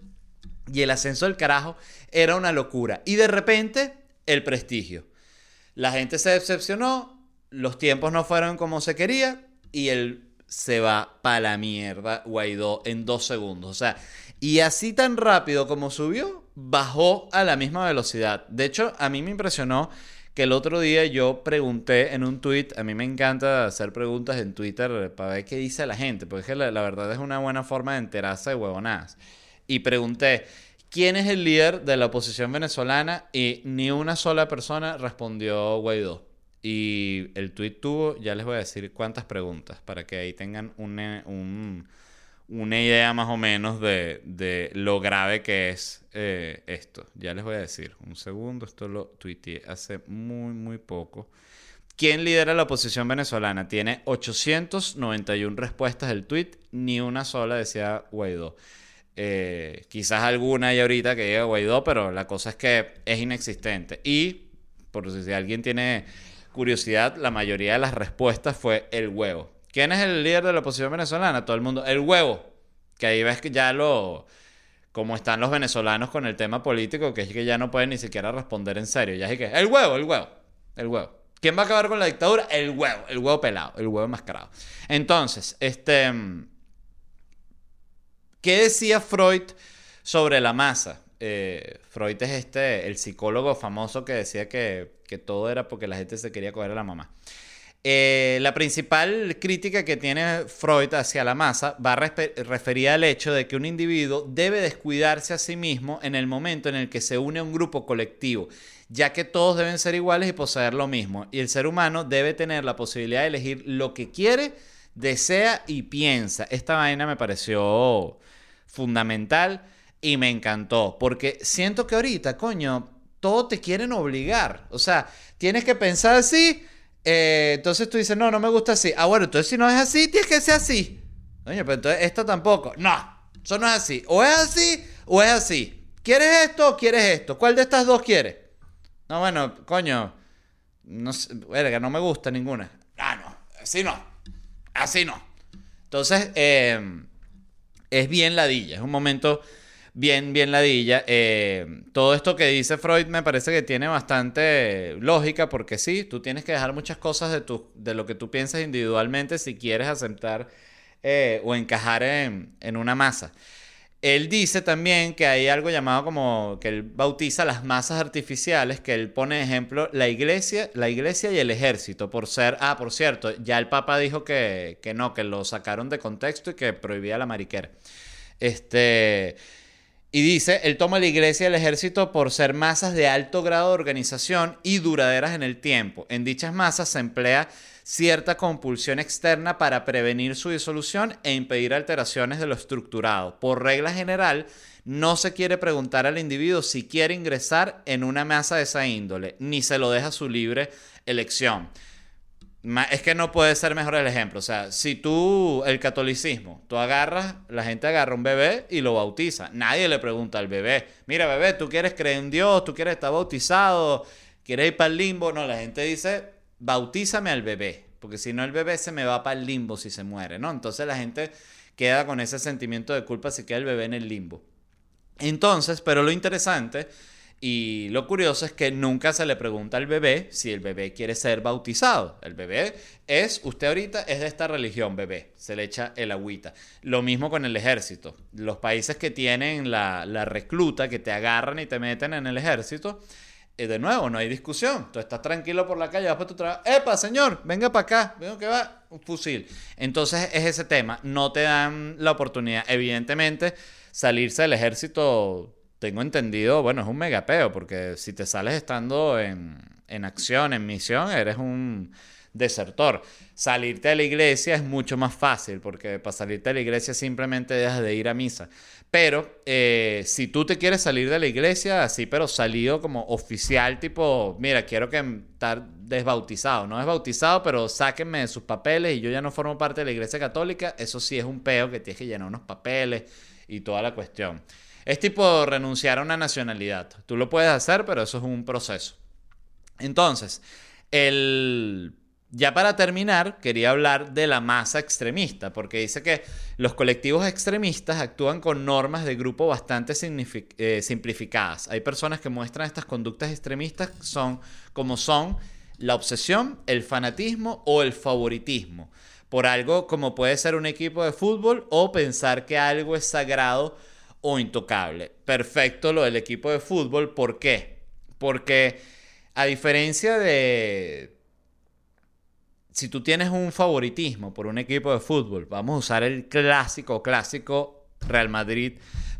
[0.72, 1.76] y el ascenso del carajo
[2.12, 3.02] era una locura.
[3.06, 3.94] Y de repente,
[4.26, 5.08] el prestigio.
[5.76, 11.20] La gente se decepcionó, los tiempos no fueron como se quería, y él se va
[11.22, 13.72] para la mierda, Guaidó, en dos segundos.
[13.72, 13.98] O sea,
[14.40, 18.48] y así tan rápido como subió, bajó a la misma velocidad.
[18.48, 19.90] De hecho, a mí me impresionó
[20.34, 24.38] que el otro día yo pregunté en un tweet, a mí me encanta hacer preguntas
[24.38, 27.64] en Twitter para ver qué dice la gente, porque la, la verdad es una buena
[27.64, 29.18] forma de enterarse de huevonadas.
[29.68, 30.46] Y pregunté,
[30.90, 33.26] ¿quién es el líder de la oposición venezolana?
[33.34, 36.26] Y ni una sola persona respondió Guaidó.
[36.62, 40.74] Y el tweet tuvo, ya les voy a decir cuántas preguntas, para que ahí tengan
[40.78, 41.88] un
[42.50, 47.06] una idea más o menos de, lo grave que es eh, esto.
[47.16, 51.30] Ya les voy a decir, un segundo, esto lo tuiteé hace muy, muy poco.
[51.96, 53.68] ¿Quién lidera la oposición venezolana?
[53.68, 58.56] Tiene 891 respuestas del tweet, ni una sola decía Guaidó.
[59.16, 64.00] Eh, quizás alguna hay ahorita que diga Guaidó, pero la cosa es que es inexistente.
[64.04, 64.48] Y,
[64.92, 66.06] por si alguien tiene
[66.54, 69.52] curiosidad, la mayoría de las respuestas fue el huevo.
[69.72, 71.46] ¿Quién es el líder de la oposición venezolana?
[71.46, 71.86] Todo el mundo.
[71.86, 72.44] El huevo.
[72.98, 74.26] Que ahí ves que ya lo.
[74.92, 77.98] Como están los venezolanos con el tema político, que es que ya no pueden ni
[77.98, 79.16] siquiera responder en serio.
[79.16, 79.46] Ya es que.
[79.46, 80.28] El huevo, el huevo.
[80.76, 81.12] El huevo.
[81.40, 82.48] ¿Quién va a acabar con la dictadura?
[82.50, 83.06] El huevo.
[83.08, 83.74] El huevo pelado.
[83.78, 84.50] El huevo enmascarado.
[84.88, 86.12] Entonces, este.
[88.42, 89.44] ¿Qué decía Freud
[90.02, 91.02] sobre la masa?
[91.20, 95.98] Eh, Freud es este, el psicólogo famoso que decía que, que todo era porque la
[95.98, 97.12] gente se quería coger a la mamá.
[97.86, 103.48] Eh, la principal crítica que tiene Freud hacia la masa va referida al hecho de
[103.48, 107.18] que un individuo debe descuidarse a sí mismo en el momento en el que se
[107.18, 108.50] une a un grupo colectivo,
[108.90, 112.34] ya que todos deben ser iguales y poseer lo mismo, y el ser humano debe
[112.34, 114.56] tener la posibilidad de elegir lo que quiere,
[114.96, 116.44] desea y piensa.
[116.50, 118.20] Esta vaina me pareció
[118.66, 119.64] fundamental
[120.02, 122.90] y me encantó, porque siento que ahorita, coño,
[123.22, 126.66] todo te quieren obligar, o sea, tienes que pensar así
[127.04, 128.94] eh, entonces tú dices, no, no me gusta así.
[128.96, 131.02] Ah, bueno, entonces si no es así, tienes que ser así.
[131.44, 132.74] Coño, pero entonces esto tampoco.
[132.78, 134.04] No, Eso no es así.
[134.08, 135.88] O es así o es así.
[136.04, 137.38] ¿Quieres esto o quieres esto?
[137.38, 138.36] ¿Cuál de estas dos quieres?
[139.08, 140.14] No, bueno, coño.
[140.84, 142.70] No sé, verga, no me gusta ninguna.
[142.98, 143.36] Ah, no.
[143.62, 144.02] Así no.
[144.74, 145.22] Así no.
[145.84, 146.80] Entonces, eh,
[147.90, 148.78] es bien ladilla.
[148.78, 149.42] Es un momento
[150.00, 151.04] bien, bien ladilla.
[151.08, 156.22] Eh, todo esto que dice Freud me parece que tiene bastante lógica porque sí, tú
[156.22, 159.88] tienes que dejar muchas cosas de, tu, de lo que tú piensas individualmente si quieres
[159.88, 160.48] aceptar
[161.04, 163.34] eh, o encajar en, en una masa.
[164.02, 168.94] Él dice también que hay algo llamado como que él bautiza las masas artificiales, que
[168.94, 173.36] él pone ejemplo la iglesia, la iglesia y el ejército, por ser, ah, por cierto,
[173.44, 177.18] ya el Papa dijo que, que no, que lo sacaron de contexto y que prohibía
[177.18, 177.72] la mariquera.
[178.40, 179.36] Este,
[180.12, 183.68] y dice, él toma la iglesia y el ejército por ser masas de alto grado
[183.68, 186.08] de organización y duraderas en el tiempo.
[186.10, 187.48] En dichas masas se emplea
[187.84, 193.40] cierta compulsión externa para prevenir su disolución e impedir alteraciones de lo estructurado.
[193.40, 194.48] Por regla general,
[194.84, 199.36] no se quiere preguntar al individuo si quiere ingresar en una masa de esa índole,
[199.38, 200.72] ni se lo deja su libre
[201.06, 201.70] elección.
[202.92, 204.40] Es que no puede ser mejor el ejemplo.
[204.40, 208.96] O sea, si tú, el catolicismo, tú agarras, la gente agarra un bebé y lo
[208.96, 209.50] bautiza.
[209.54, 213.14] Nadie le pregunta al bebé, mira bebé, tú quieres creer en Dios, tú quieres estar
[213.14, 214.06] bautizado,
[214.44, 215.32] quieres ir para el limbo.
[215.32, 216.26] No, la gente dice,
[216.60, 219.90] bautízame al bebé, porque si no el bebé se me va para el limbo si
[219.90, 220.52] se muere, ¿no?
[220.52, 221.32] Entonces la gente
[221.78, 224.44] queda con ese sentimiento de culpa si queda el bebé en el limbo.
[225.18, 226.90] Entonces, pero lo interesante
[227.42, 231.16] y lo curioso es que nunca se le pregunta al bebé si el bebé quiere
[231.16, 232.20] ser bautizado.
[232.22, 232.76] El bebé
[233.08, 235.32] es, usted ahorita es de esta religión, bebé.
[235.38, 236.54] Se le echa el agüita.
[236.82, 238.18] Lo mismo con el ejército.
[238.34, 242.38] Los países que tienen la, la recluta, que te agarran y te meten en el
[242.38, 243.00] ejército,
[243.60, 244.90] y de nuevo, no hay discusión.
[244.92, 246.62] Tú estás tranquilo por la calle, vas para tu trabajo.
[246.66, 247.42] ¡Epa, señor!
[247.44, 248.16] Venga para acá.
[248.18, 248.86] Vengo que va.
[248.90, 249.48] Un fusil.
[249.76, 251.00] Entonces es ese tema.
[251.04, 252.64] No te dan la oportunidad.
[252.70, 253.54] Evidentemente,
[253.92, 259.58] salirse del ejército, tengo entendido, bueno, es un megapeo, porque si te sales estando en,
[259.88, 261.92] en acción, en misión, eres un
[262.34, 263.02] desertor.
[263.34, 267.54] Salirte de la iglesia es mucho más fácil, porque para salirte de la iglesia simplemente
[267.54, 268.50] dejas de ir a misa.
[268.92, 273.80] Pero eh, si tú te quieres salir de la iglesia, así, pero salido como oficial,
[273.80, 274.98] tipo, mira, quiero que
[275.32, 279.82] estar desbautizado, no desbautizado, pero sáquenme de sus papeles y yo ya no formo parte
[279.82, 283.04] de la iglesia católica, eso sí es un peo que tienes que llenar unos papeles
[283.48, 284.42] y toda la cuestión.
[284.90, 286.90] Es tipo renunciar a una nacionalidad.
[287.06, 288.96] Tú lo puedes hacer, pero eso es un proceso.
[289.78, 290.42] Entonces,
[290.90, 291.94] el
[292.32, 296.24] ya para terminar, quería hablar de la masa extremista, porque dice que
[296.58, 299.94] los colectivos extremistas actúan con normas de grupo bastante
[300.58, 301.68] eh, simplificadas.
[301.68, 304.40] Hay personas que muestran estas conductas extremistas son,
[304.74, 305.38] como son
[305.78, 308.90] la obsesión, el fanatismo o el favoritismo,
[309.30, 313.78] por algo como puede ser un equipo de fútbol o pensar que algo es sagrado
[314.22, 315.12] o intocable.
[315.26, 317.80] Perfecto lo del equipo de fútbol, ¿por qué?
[318.18, 318.82] Porque
[319.36, 321.18] a diferencia de
[322.72, 327.04] si tú tienes un favoritismo por un equipo de fútbol, vamos a usar el clásico,
[327.04, 328.74] clásico Real Madrid.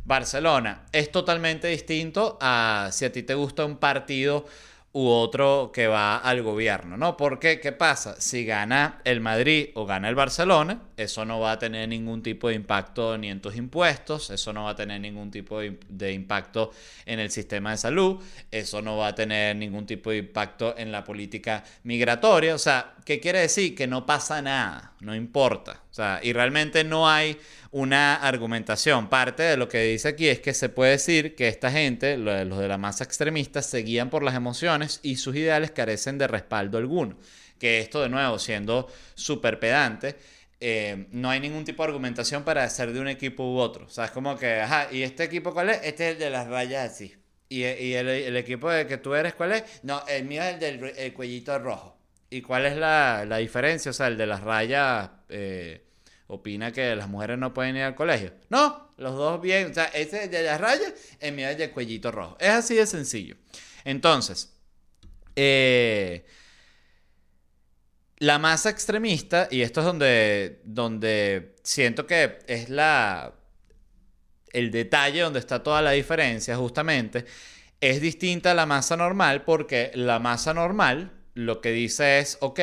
[0.06, 4.46] Barcelona es totalmente distinto a si a ti te gusta un partido
[4.92, 7.16] u otro que va al gobierno, ¿no?
[7.16, 8.20] Porque, ¿qué pasa?
[8.20, 12.50] Si gana el Madrid o gana el Barcelona, eso no va a tener ningún tipo
[12.50, 16.72] de impacto ni en tus impuestos, eso no va a tener ningún tipo de, impacto
[17.06, 18.18] en el sistema de salud,
[18.50, 22.96] eso no va a tener ningún tipo de impacto en la política migratoria, o sea,
[23.06, 23.76] ¿qué quiere decir?
[23.76, 27.38] Que no pasa nada, no importa, sea, y realmente no hay
[27.72, 29.10] una argumentación.
[29.10, 32.58] Parte de lo que dice aquí es que se puede decir que esta gente, los
[32.58, 36.78] de la masa extremista, se guían por las emociones y sus ideales carecen de respaldo
[36.78, 37.18] alguno.
[37.60, 40.16] Que esto, de nuevo, siendo súper pedante,
[40.62, 43.86] eh, no hay ningún tipo de argumentación para ser de un equipo u otro.
[43.86, 45.82] O sea, es como que, ajá, ¿y este equipo cuál es?
[45.84, 47.16] Este es el de las rayas así.
[47.52, 49.64] ¿Y, el, equipo de que tú eres cuál es?
[49.84, 51.98] No, el mío es el del cuellito rojo.
[52.30, 53.90] ¿Y cuál es la, diferencia?
[53.90, 55.10] O sea, el de las rayas...
[55.30, 55.89] Eh,
[56.30, 58.32] opina que las mujeres no pueden ir al colegio.
[58.50, 59.72] No, los dos bien.
[59.72, 62.38] O sea, ese es de las rayas, el mío es de cuellito rojo.
[62.40, 63.36] Es así de sencillo.
[63.84, 64.54] Entonces,
[65.36, 66.26] eh,
[68.20, 73.34] la masa extremista, y esto es donde, donde siento que es la,
[74.54, 77.26] el detalle donde está toda la diferencia, justamente,
[77.82, 82.60] es distinta a la masa normal porque la masa normal lo que dice es, ok,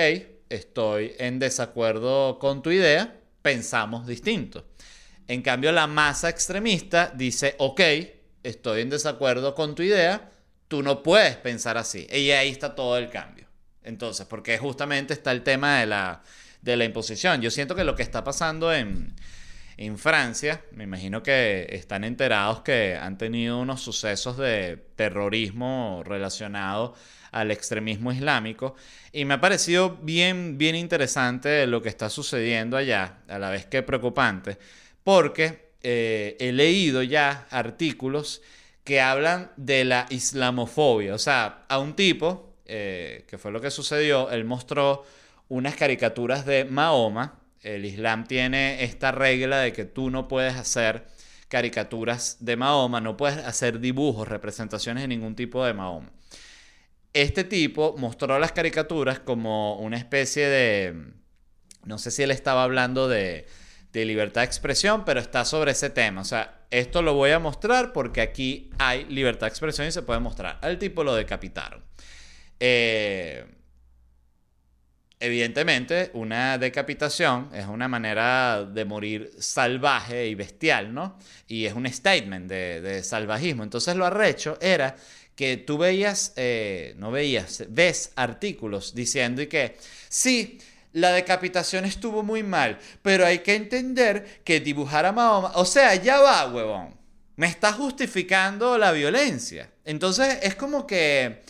[0.50, 3.16] estoy en desacuerdo con tu idea,
[3.46, 4.66] pensamos distinto.
[5.28, 7.80] En cambio, la masa extremista dice, ok,
[8.42, 10.32] estoy en desacuerdo con tu idea,
[10.66, 12.08] tú no puedes pensar así.
[12.10, 13.46] Y ahí está todo el cambio.
[13.84, 16.24] Entonces, porque justamente está el tema de la,
[16.60, 17.40] de la imposición.
[17.40, 19.14] Yo siento que lo que está pasando en,
[19.76, 20.64] en Francia.
[20.72, 26.94] Me imagino que están enterados que han tenido unos sucesos de terrorismo relacionado
[27.36, 28.74] al extremismo islámico.
[29.12, 33.66] Y me ha parecido bien, bien interesante lo que está sucediendo allá, a la vez
[33.66, 34.58] que preocupante,
[35.04, 38.40] porque eh, he leído ya artículos
[38.84, 41.14] que hablan de la islamofobia.
[41.14, 45.04] O sea, a un tipo, eh, que fue lo que sucedió, él mostró
[45.48, 47.40] unas caricaturas de Mahoma.
[47.62, 51.04] El Islam tiene esta regla de que tú no puedes hacer
[51.48, 56.10] caricaturas de Mahoma, no puedes hacer dibujos, representaciones de ningún tipo de Mahoma.
[57.16, 61.12] Este tipo mostró las caricaturas como una especie de...
[61.84, 63.46] No sé si él estaba hablando de,
[63.90, 66.20] de libertad de expresión, pero está sobre ese tema.
[66.20, 70.02] O sea, esto lo voy a mostrar porque aquí hay libertad de expresión y se
[70.02, 70.58] puede mostrar.
[70.60, 71.82] Al tipo lo decapitaron.
[72.60, 73.46] Eh,
[75.18, 81.18] Evidentemente, una decapitación es una manera de morir salvaje y bestial, ¿no?
[81.48, 83.62] Y es un statement de, salvajismo.
[83.62, 84.94] Entonces lo arrecho era
[85.36, 89.76] que tú veías, eh, no veías, ves artículos diciendo y que
[90.08, 90.58] sí,
[90.94, 95.94] la decapitación estuvo muy mal, pero hay que entender que dibujar a Mahoma, o sea,
[95.94, 96.94] ya va, huevón,
[97.36, 99.70] me está justificando la violencia.
[99.84, 101.42] Entonces es como que,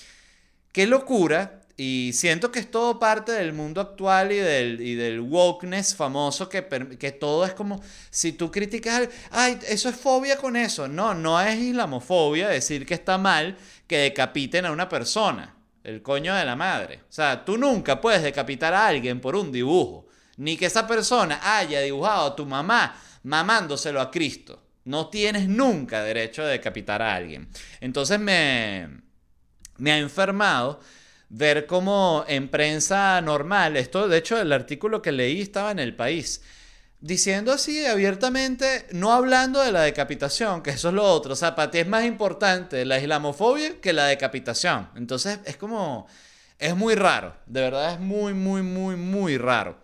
[0.73, 5.21] qué locura y siento que es todo parte del mundo actual y del, y del
[5.21, 6.67] wokeness famoso que,
[6.99, 10.89] que todo es como, si tú criticas, ay, eso es fobia con eso.
[10.89, 15.55] No, no es islamofobia decir que está mal que decapiten a una persona,
[15.85, 17.01] el coño de la madre.
[17.11, 20.07] O sea, tú nunca puedes decapitar a alguien por un dibujo,
[20.39, 24.63] ni que esa persona haya dibujado a tu mamá mamándoselo a Cristo.
[24.85, 27.49] No tienes nunca derecho a decapitar a alguien.
[27.81, 28.89] Entonces me,
[29.77, 30.81] me ha enfermado
[31.29, 35.95] ver cómo en prensa normal, esto de hecho el artículo que leí estaba en el
[35.95, 36.43] país,
[37.01, 41.55] diciendo así abiertamente, no hablando de la decapitación, que eso es lo otro, o sea,
[41.55, 44.89] para ti es más importante la islamofobia que la decapitación.
[44.97, 46.07] Entonces es como,
[46.59, 49.79] es muy raro, de verdad es muy, muy, muy, muy raro.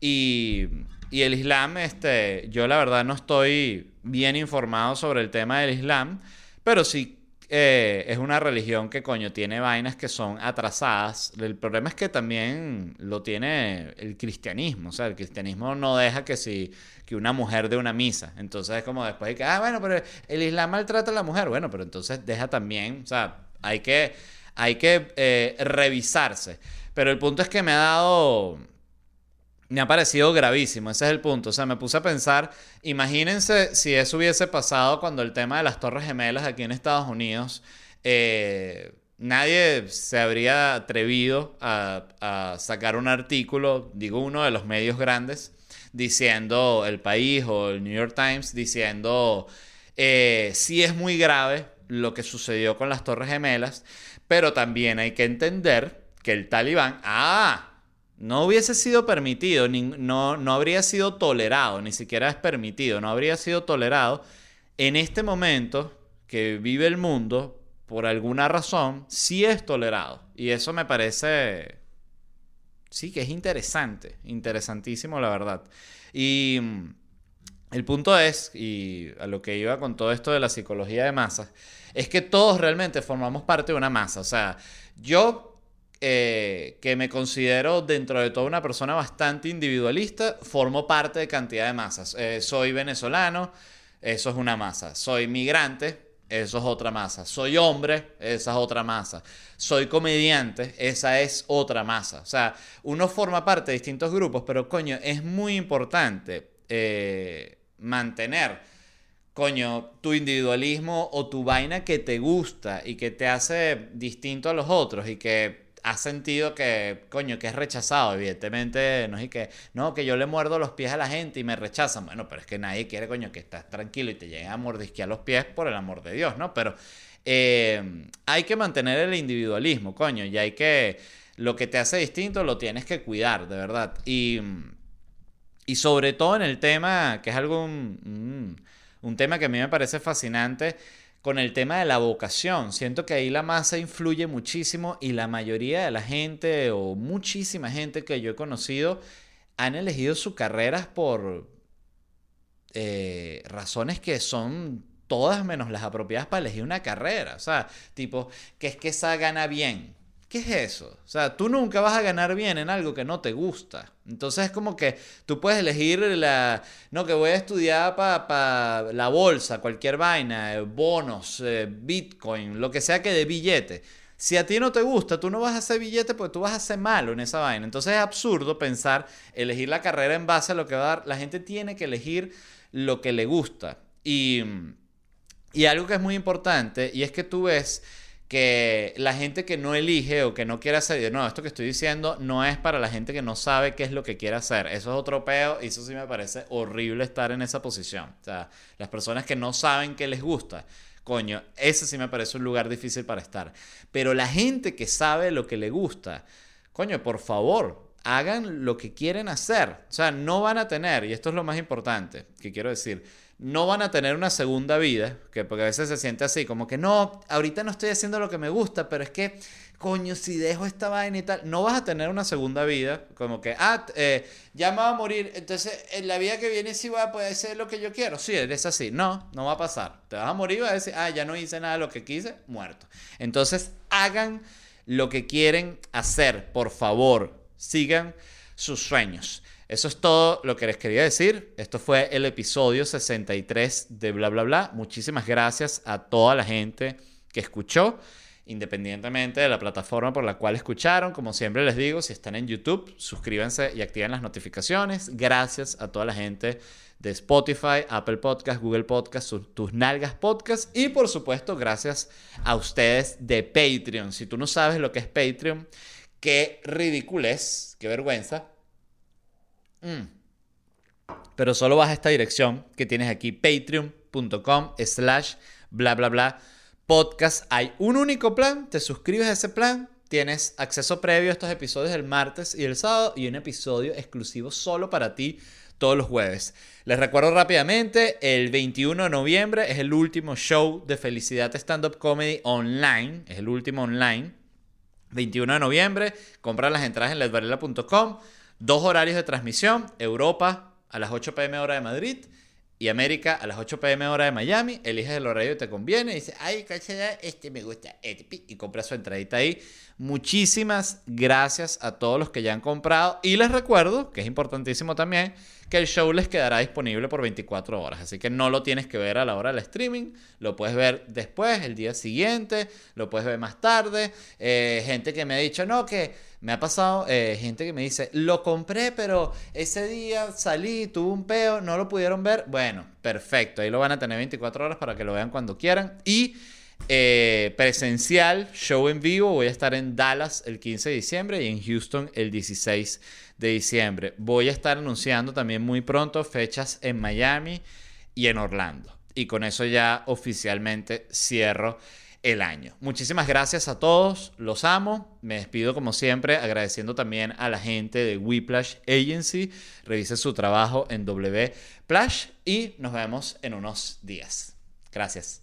[0.00, 0.66] Y,
[1.10, 5.70] y el Islam, este, yo la verdad no estoy bien informado sobre el tema del
[5.70, 6.20] Islam,
[6.64, 7.19] pero sí
[7.52, 11.32] eh, es una religión que, coño, tiene vainas que son atrasadas.
[11.40, 14.90] El problema es que también lo tiene el cristianismo.
[14.90, 16.70] O sea, el cristianismo no deja que si
[17.04, 18.32] que una mujer de una misa.
[18.36, 21.48] Entonces es como después de que, ah, bueno, pero el Islam maltrata a la mujer.
[21.48, 24.14] Bueno, pero entonces deja también, o sea, hay que,
[24.54, 26.60] hay que eh, revisarse.
[26.94, 28.58] Pero el punto es que me ha dado
[29.70, 31.50] me ha parecido gravísimo, ese es el punto.
[31.50, 32.50] O sea, me puse a pensar,
[32.82, 37.08] imagínense si eso hubiese pasado cuando el tema de las Torres Gemelas aquí en Estados
[37.08, 37.62] Unidos,
[38.02, 45.52] eh, nadie se habría atrevido a, sacar un artículo, digo uno de los medios grandes,
[45.92, 49.46] diciendo el país o el New York Times, diciendo,
[49.96, 53.84] eh, sí es muy grave lo que sucedió con las Torres Gemelas,
[54.26, 57.69] pero también hay que entender que el talibán, ah,
[58.20, 63.36] no hubiese sido permitido, no, no habría sido tolerado, ni siquiera es permitido, no habría
[63.38, 64.22] sido tolerado
[64.76, 70.22] en este momento que vive el mundo, por alguna razón, sí es tolerado.
[70.36, 71.78] Y eso me parece,
[72.90, 75.62] sí, que es interesante, interesantísimo, la verdad.
[76.12, 76.94] Y mm,
[77.72, 81.12] el punto es, y a lo que iba con todo esto de la psicología de
[81.12, 81.52] masas,
[81.94, 84.20] es que todos realmente formamos parte de una masa.
[84.20, 84.58] O sea,
[85.00, 85.49] yo
[86.02, 91.66] eh, que me considero dentro de toda una persona bastante individualista, formo parte de cantidad
[91.66, 92.16] de masas.
[92.18, 93.52] Eh, soy venezolano,
[94.00, 94.94] eso es una masa.
[94.94, 97.26] Soy migrante, eso es otra masa.
[97.26, 99.22] Soy hombre, esa es otra masa.
[99.58, 102.20] Soy comediante, esa es otra masa.
[102.22, 108.60] O sea, uno forma parte de distintos grupos, pero coño, es muy importante eh, mantener,
[109.34, 114.54] coño, tu individualismo o tu vaina que te gusta y que te hace distinto a
[114.54, 119.50] los otros y que has sentido que, coño, que es rechazado, evidentemente, no es que,
[119.74, 122.06] no, que yo le muerdo los pies a la gente y me rechazan.
[122.06, 125.08] Bueno, pero es que nadie quiere, coño, que estás tranquilo y te lleguen a mordisquear
[125.08, 126.54] los pies por el amor de Dios, ¿no?
[126.54, 126.74] Pero
[127.24, 130.98] eh, hay que mantener el individualismo, coño, y hay que,
[131.36, 133.94] lo que te hace distinto lo tienes que cuidar, de verdad.
[134.04, 134.40] Y,
[135.66, 139.68] y sobre todo en el tema, que es algo, un tema que a mí me
[139.68, 140.76] parece fascinante,
[141.22, 142.72] con el tema de la vocación.
[142.72, 147.70] Siento que ahí la masa influye muchísimo y la mayoría de la gente o muchísima
[147.70, 149.00] gente que yo he conocido
[149.56, 151.48] han elegido sus carreras por
[152.72, 157.34] eh, razones que son todas menos las apropiadas para elegir una carrera.
[157.34, 159.94] O sea, tipo, que es que esa gana bien.
[160.30, 160.96] ¿Qué es eso?
[161.04, 163.92] O sea, tú nunca vas a ganar bien en algo que no te gusta.
[164.06, 166.62] Entonces es como que tú puedes elegir la...
[166.92, 172.70] No, que voy a estudiar para la bolsa, cualquier vaina, eh, bonos, eh, bitcoin, lo
[172.70, 173.82] que sea que de billete.
[174.16, 176.52] Si a ti no te gusta, tú no vas a hacer billete porque tú vas
[176.52, 177.64] a hacer malo en esa vaina.
[177.64, 181.06] Entonces es absurdo pensar elegir la carrera en base a lo que va a dar.
[181.08, 182.32] La gente tiene que elegir
[182.70, 183.78] lo que le gusta.
[184.04, 184.44] Y,
[185.52, 187.82] y algo que es muy importante, y es que tú ves
[188.30, 191.66] que la gente que no elige o que no quiere hacer, no, esto que estoy
[191.66, 194.68] diciendo no es para la gente que no sabe qué es lo que quiere hacer.
[194.68, 198.14] Eso es otro peo y eso sí me parece horrible estar en esa posición.
[198.20, 200.64] O sea, las personas que no saben qué les gusta.
[201.02, 203.52] Coño, ese sí me parece un lugar difícil para estar.
[203.90, 206.24] Pero la gente que sabe lo que le gusta,
[206.72, 209.70] coño, por favor, hagan lo que quieren hacer.
[209.70, 213.02] O sea, no van a tener, y esto es lo más importante que quiero decir,
[213.40, 216.66] no van a tener una segunda vida, que porque a veces se siente así, como
[216.66, 219.40] que no, ahorita no estoy haciendo lo que me gusta, pero es que,
[219.78, 223.40] coño, si dejo esta vaina y tal, no vas a tener una segunda vida, como
[223.40, 226.90] que, ah, eh, ya me va a morir, entonces en la vida que viene sí
[226.90, 229.58] voy a poder hacer lo que yo quiero, sí, eres así, no, no va a
[229.58, 231.80] pasar, te vas a morir y vas a decir, ah, ya no hice nada de
[231.80, 232.86] lo que quise, muerto.
[233.18, 234.42] Entonces, hagan
[234.84, 238.14] lo que quieren hacer, por favor, sigan
[238.54, 239.42] sus sueños.
[239.70, 241.54] Eso es todo lo que les quería decir.
[241.56, 244.70] Esto fue el episodio 63 de Bla Bla Bla.
[244.74, 246.96] Muchísimas gracias a toda la gente
[247.32, 248.00] que escuchó,
[248.46, 251.12] independientemente de la plataforma por la cual escucharon.
[251.12, 255.16] Como siempre les digo, si están en YouTube, suscríbanse y activen las notificaciones.
[255.16, 256.58] Gracias a toda la gente
[256.98, 262.10] de Spotify, Apple Podcast, Google Podcast, tus nalgas podcast y por supuesto gracias
[262.42, 264.12] a ustedes de Patreon.
[264.12, 265.68] Si tú no sabes lo que es Patreon,
[266.18, 268.48] qué es, qué vergüenza
[269.82, 270.02] Mm.
[271.36, 275.34] Pero solo vas a esta dirección que tienes aquí, patreon.com slash
[275.70, 276.38] bla bla bla
[276.86, 277.46] podcast.
[277.50, 281.92] Hay un único plan, te suscribes a ese plan, tienes acceso previo a estos episodios
[281.92, 285.38] del martes y el sábado y un episodio exclusivo solo para ti
[285.78, 286.52] todos los jueves.
[286.84, 291.98] Les recuerdo rápidamente, el 21 de noviembre es el último show de Felicidad Stand Up
[291.98, 294.32] Comedy online, es el último online.
[295.12, 298.18] 21 de noviembre, compra las entradas en ledvarela.com.
[298.62, 302.26] Dos horarios de transmisión, Europa a las 8 pm hora de Madrid
[302.78, 304.82] y América a las 8 pm hora de Miami.
[304.84, 306.66] Eliges el horario que te conviene y dices, ay,
[307.22, 309.62] este me gusta, este", y compra su entradita ahí.
[309.96, 314.94] Muchísimas gracias a todos los que ya han comprado y les recuerdo, que es importantísimo
[314.94, 315.32] también,
[315.70, 318.00] que el show les quedará disponible por 24 horas.
[318.00, 321.04] Así que no lo tienes que ver a la hora del streaming, lo puedes ver
[321.06, 324.12] después, el día siguiente, lo puedes ver más tarde.
[324.40, 327.82] Eh, gente que me ha dicho, no, que me ha pasado, eh, gente que me
[327.82, 332.44] dice, lo compré, pero ese día salí, tuve un peo, no lo pudieron ver.
[332.48, 335.98] Bueno, perfecto, ahí lo van a tener 24 horas para que lo vean cuando quieran.
[336.04, 336.34] Y
[336.88, 339.32] eh, presencial, show en vivo.
[339.32, 343.00] Voy a estar en Dallas el 15 de diciembre y en Houston el 16
[343.40, 344.14] de diciembre.
[344.18, 347.62] Voy a estar anunciando también muy pronto fechas en Miami
[348.14, 348.96] y en Orlando.
[349.14, 351.78] Y con eso ya oficialmente cierro
[352.22, 352.76] el año.
[352.80, 355.18] Muchísimas gracias a todos, los amo.
[355.22, 359.50] Me despido como siempre agradeciendo también a la gente de Whiplash Agency.
[359.84, 364.54] Revise su trabajo en Wplash y nos vemos en unos días.
[364.92, 365.42] Gracias.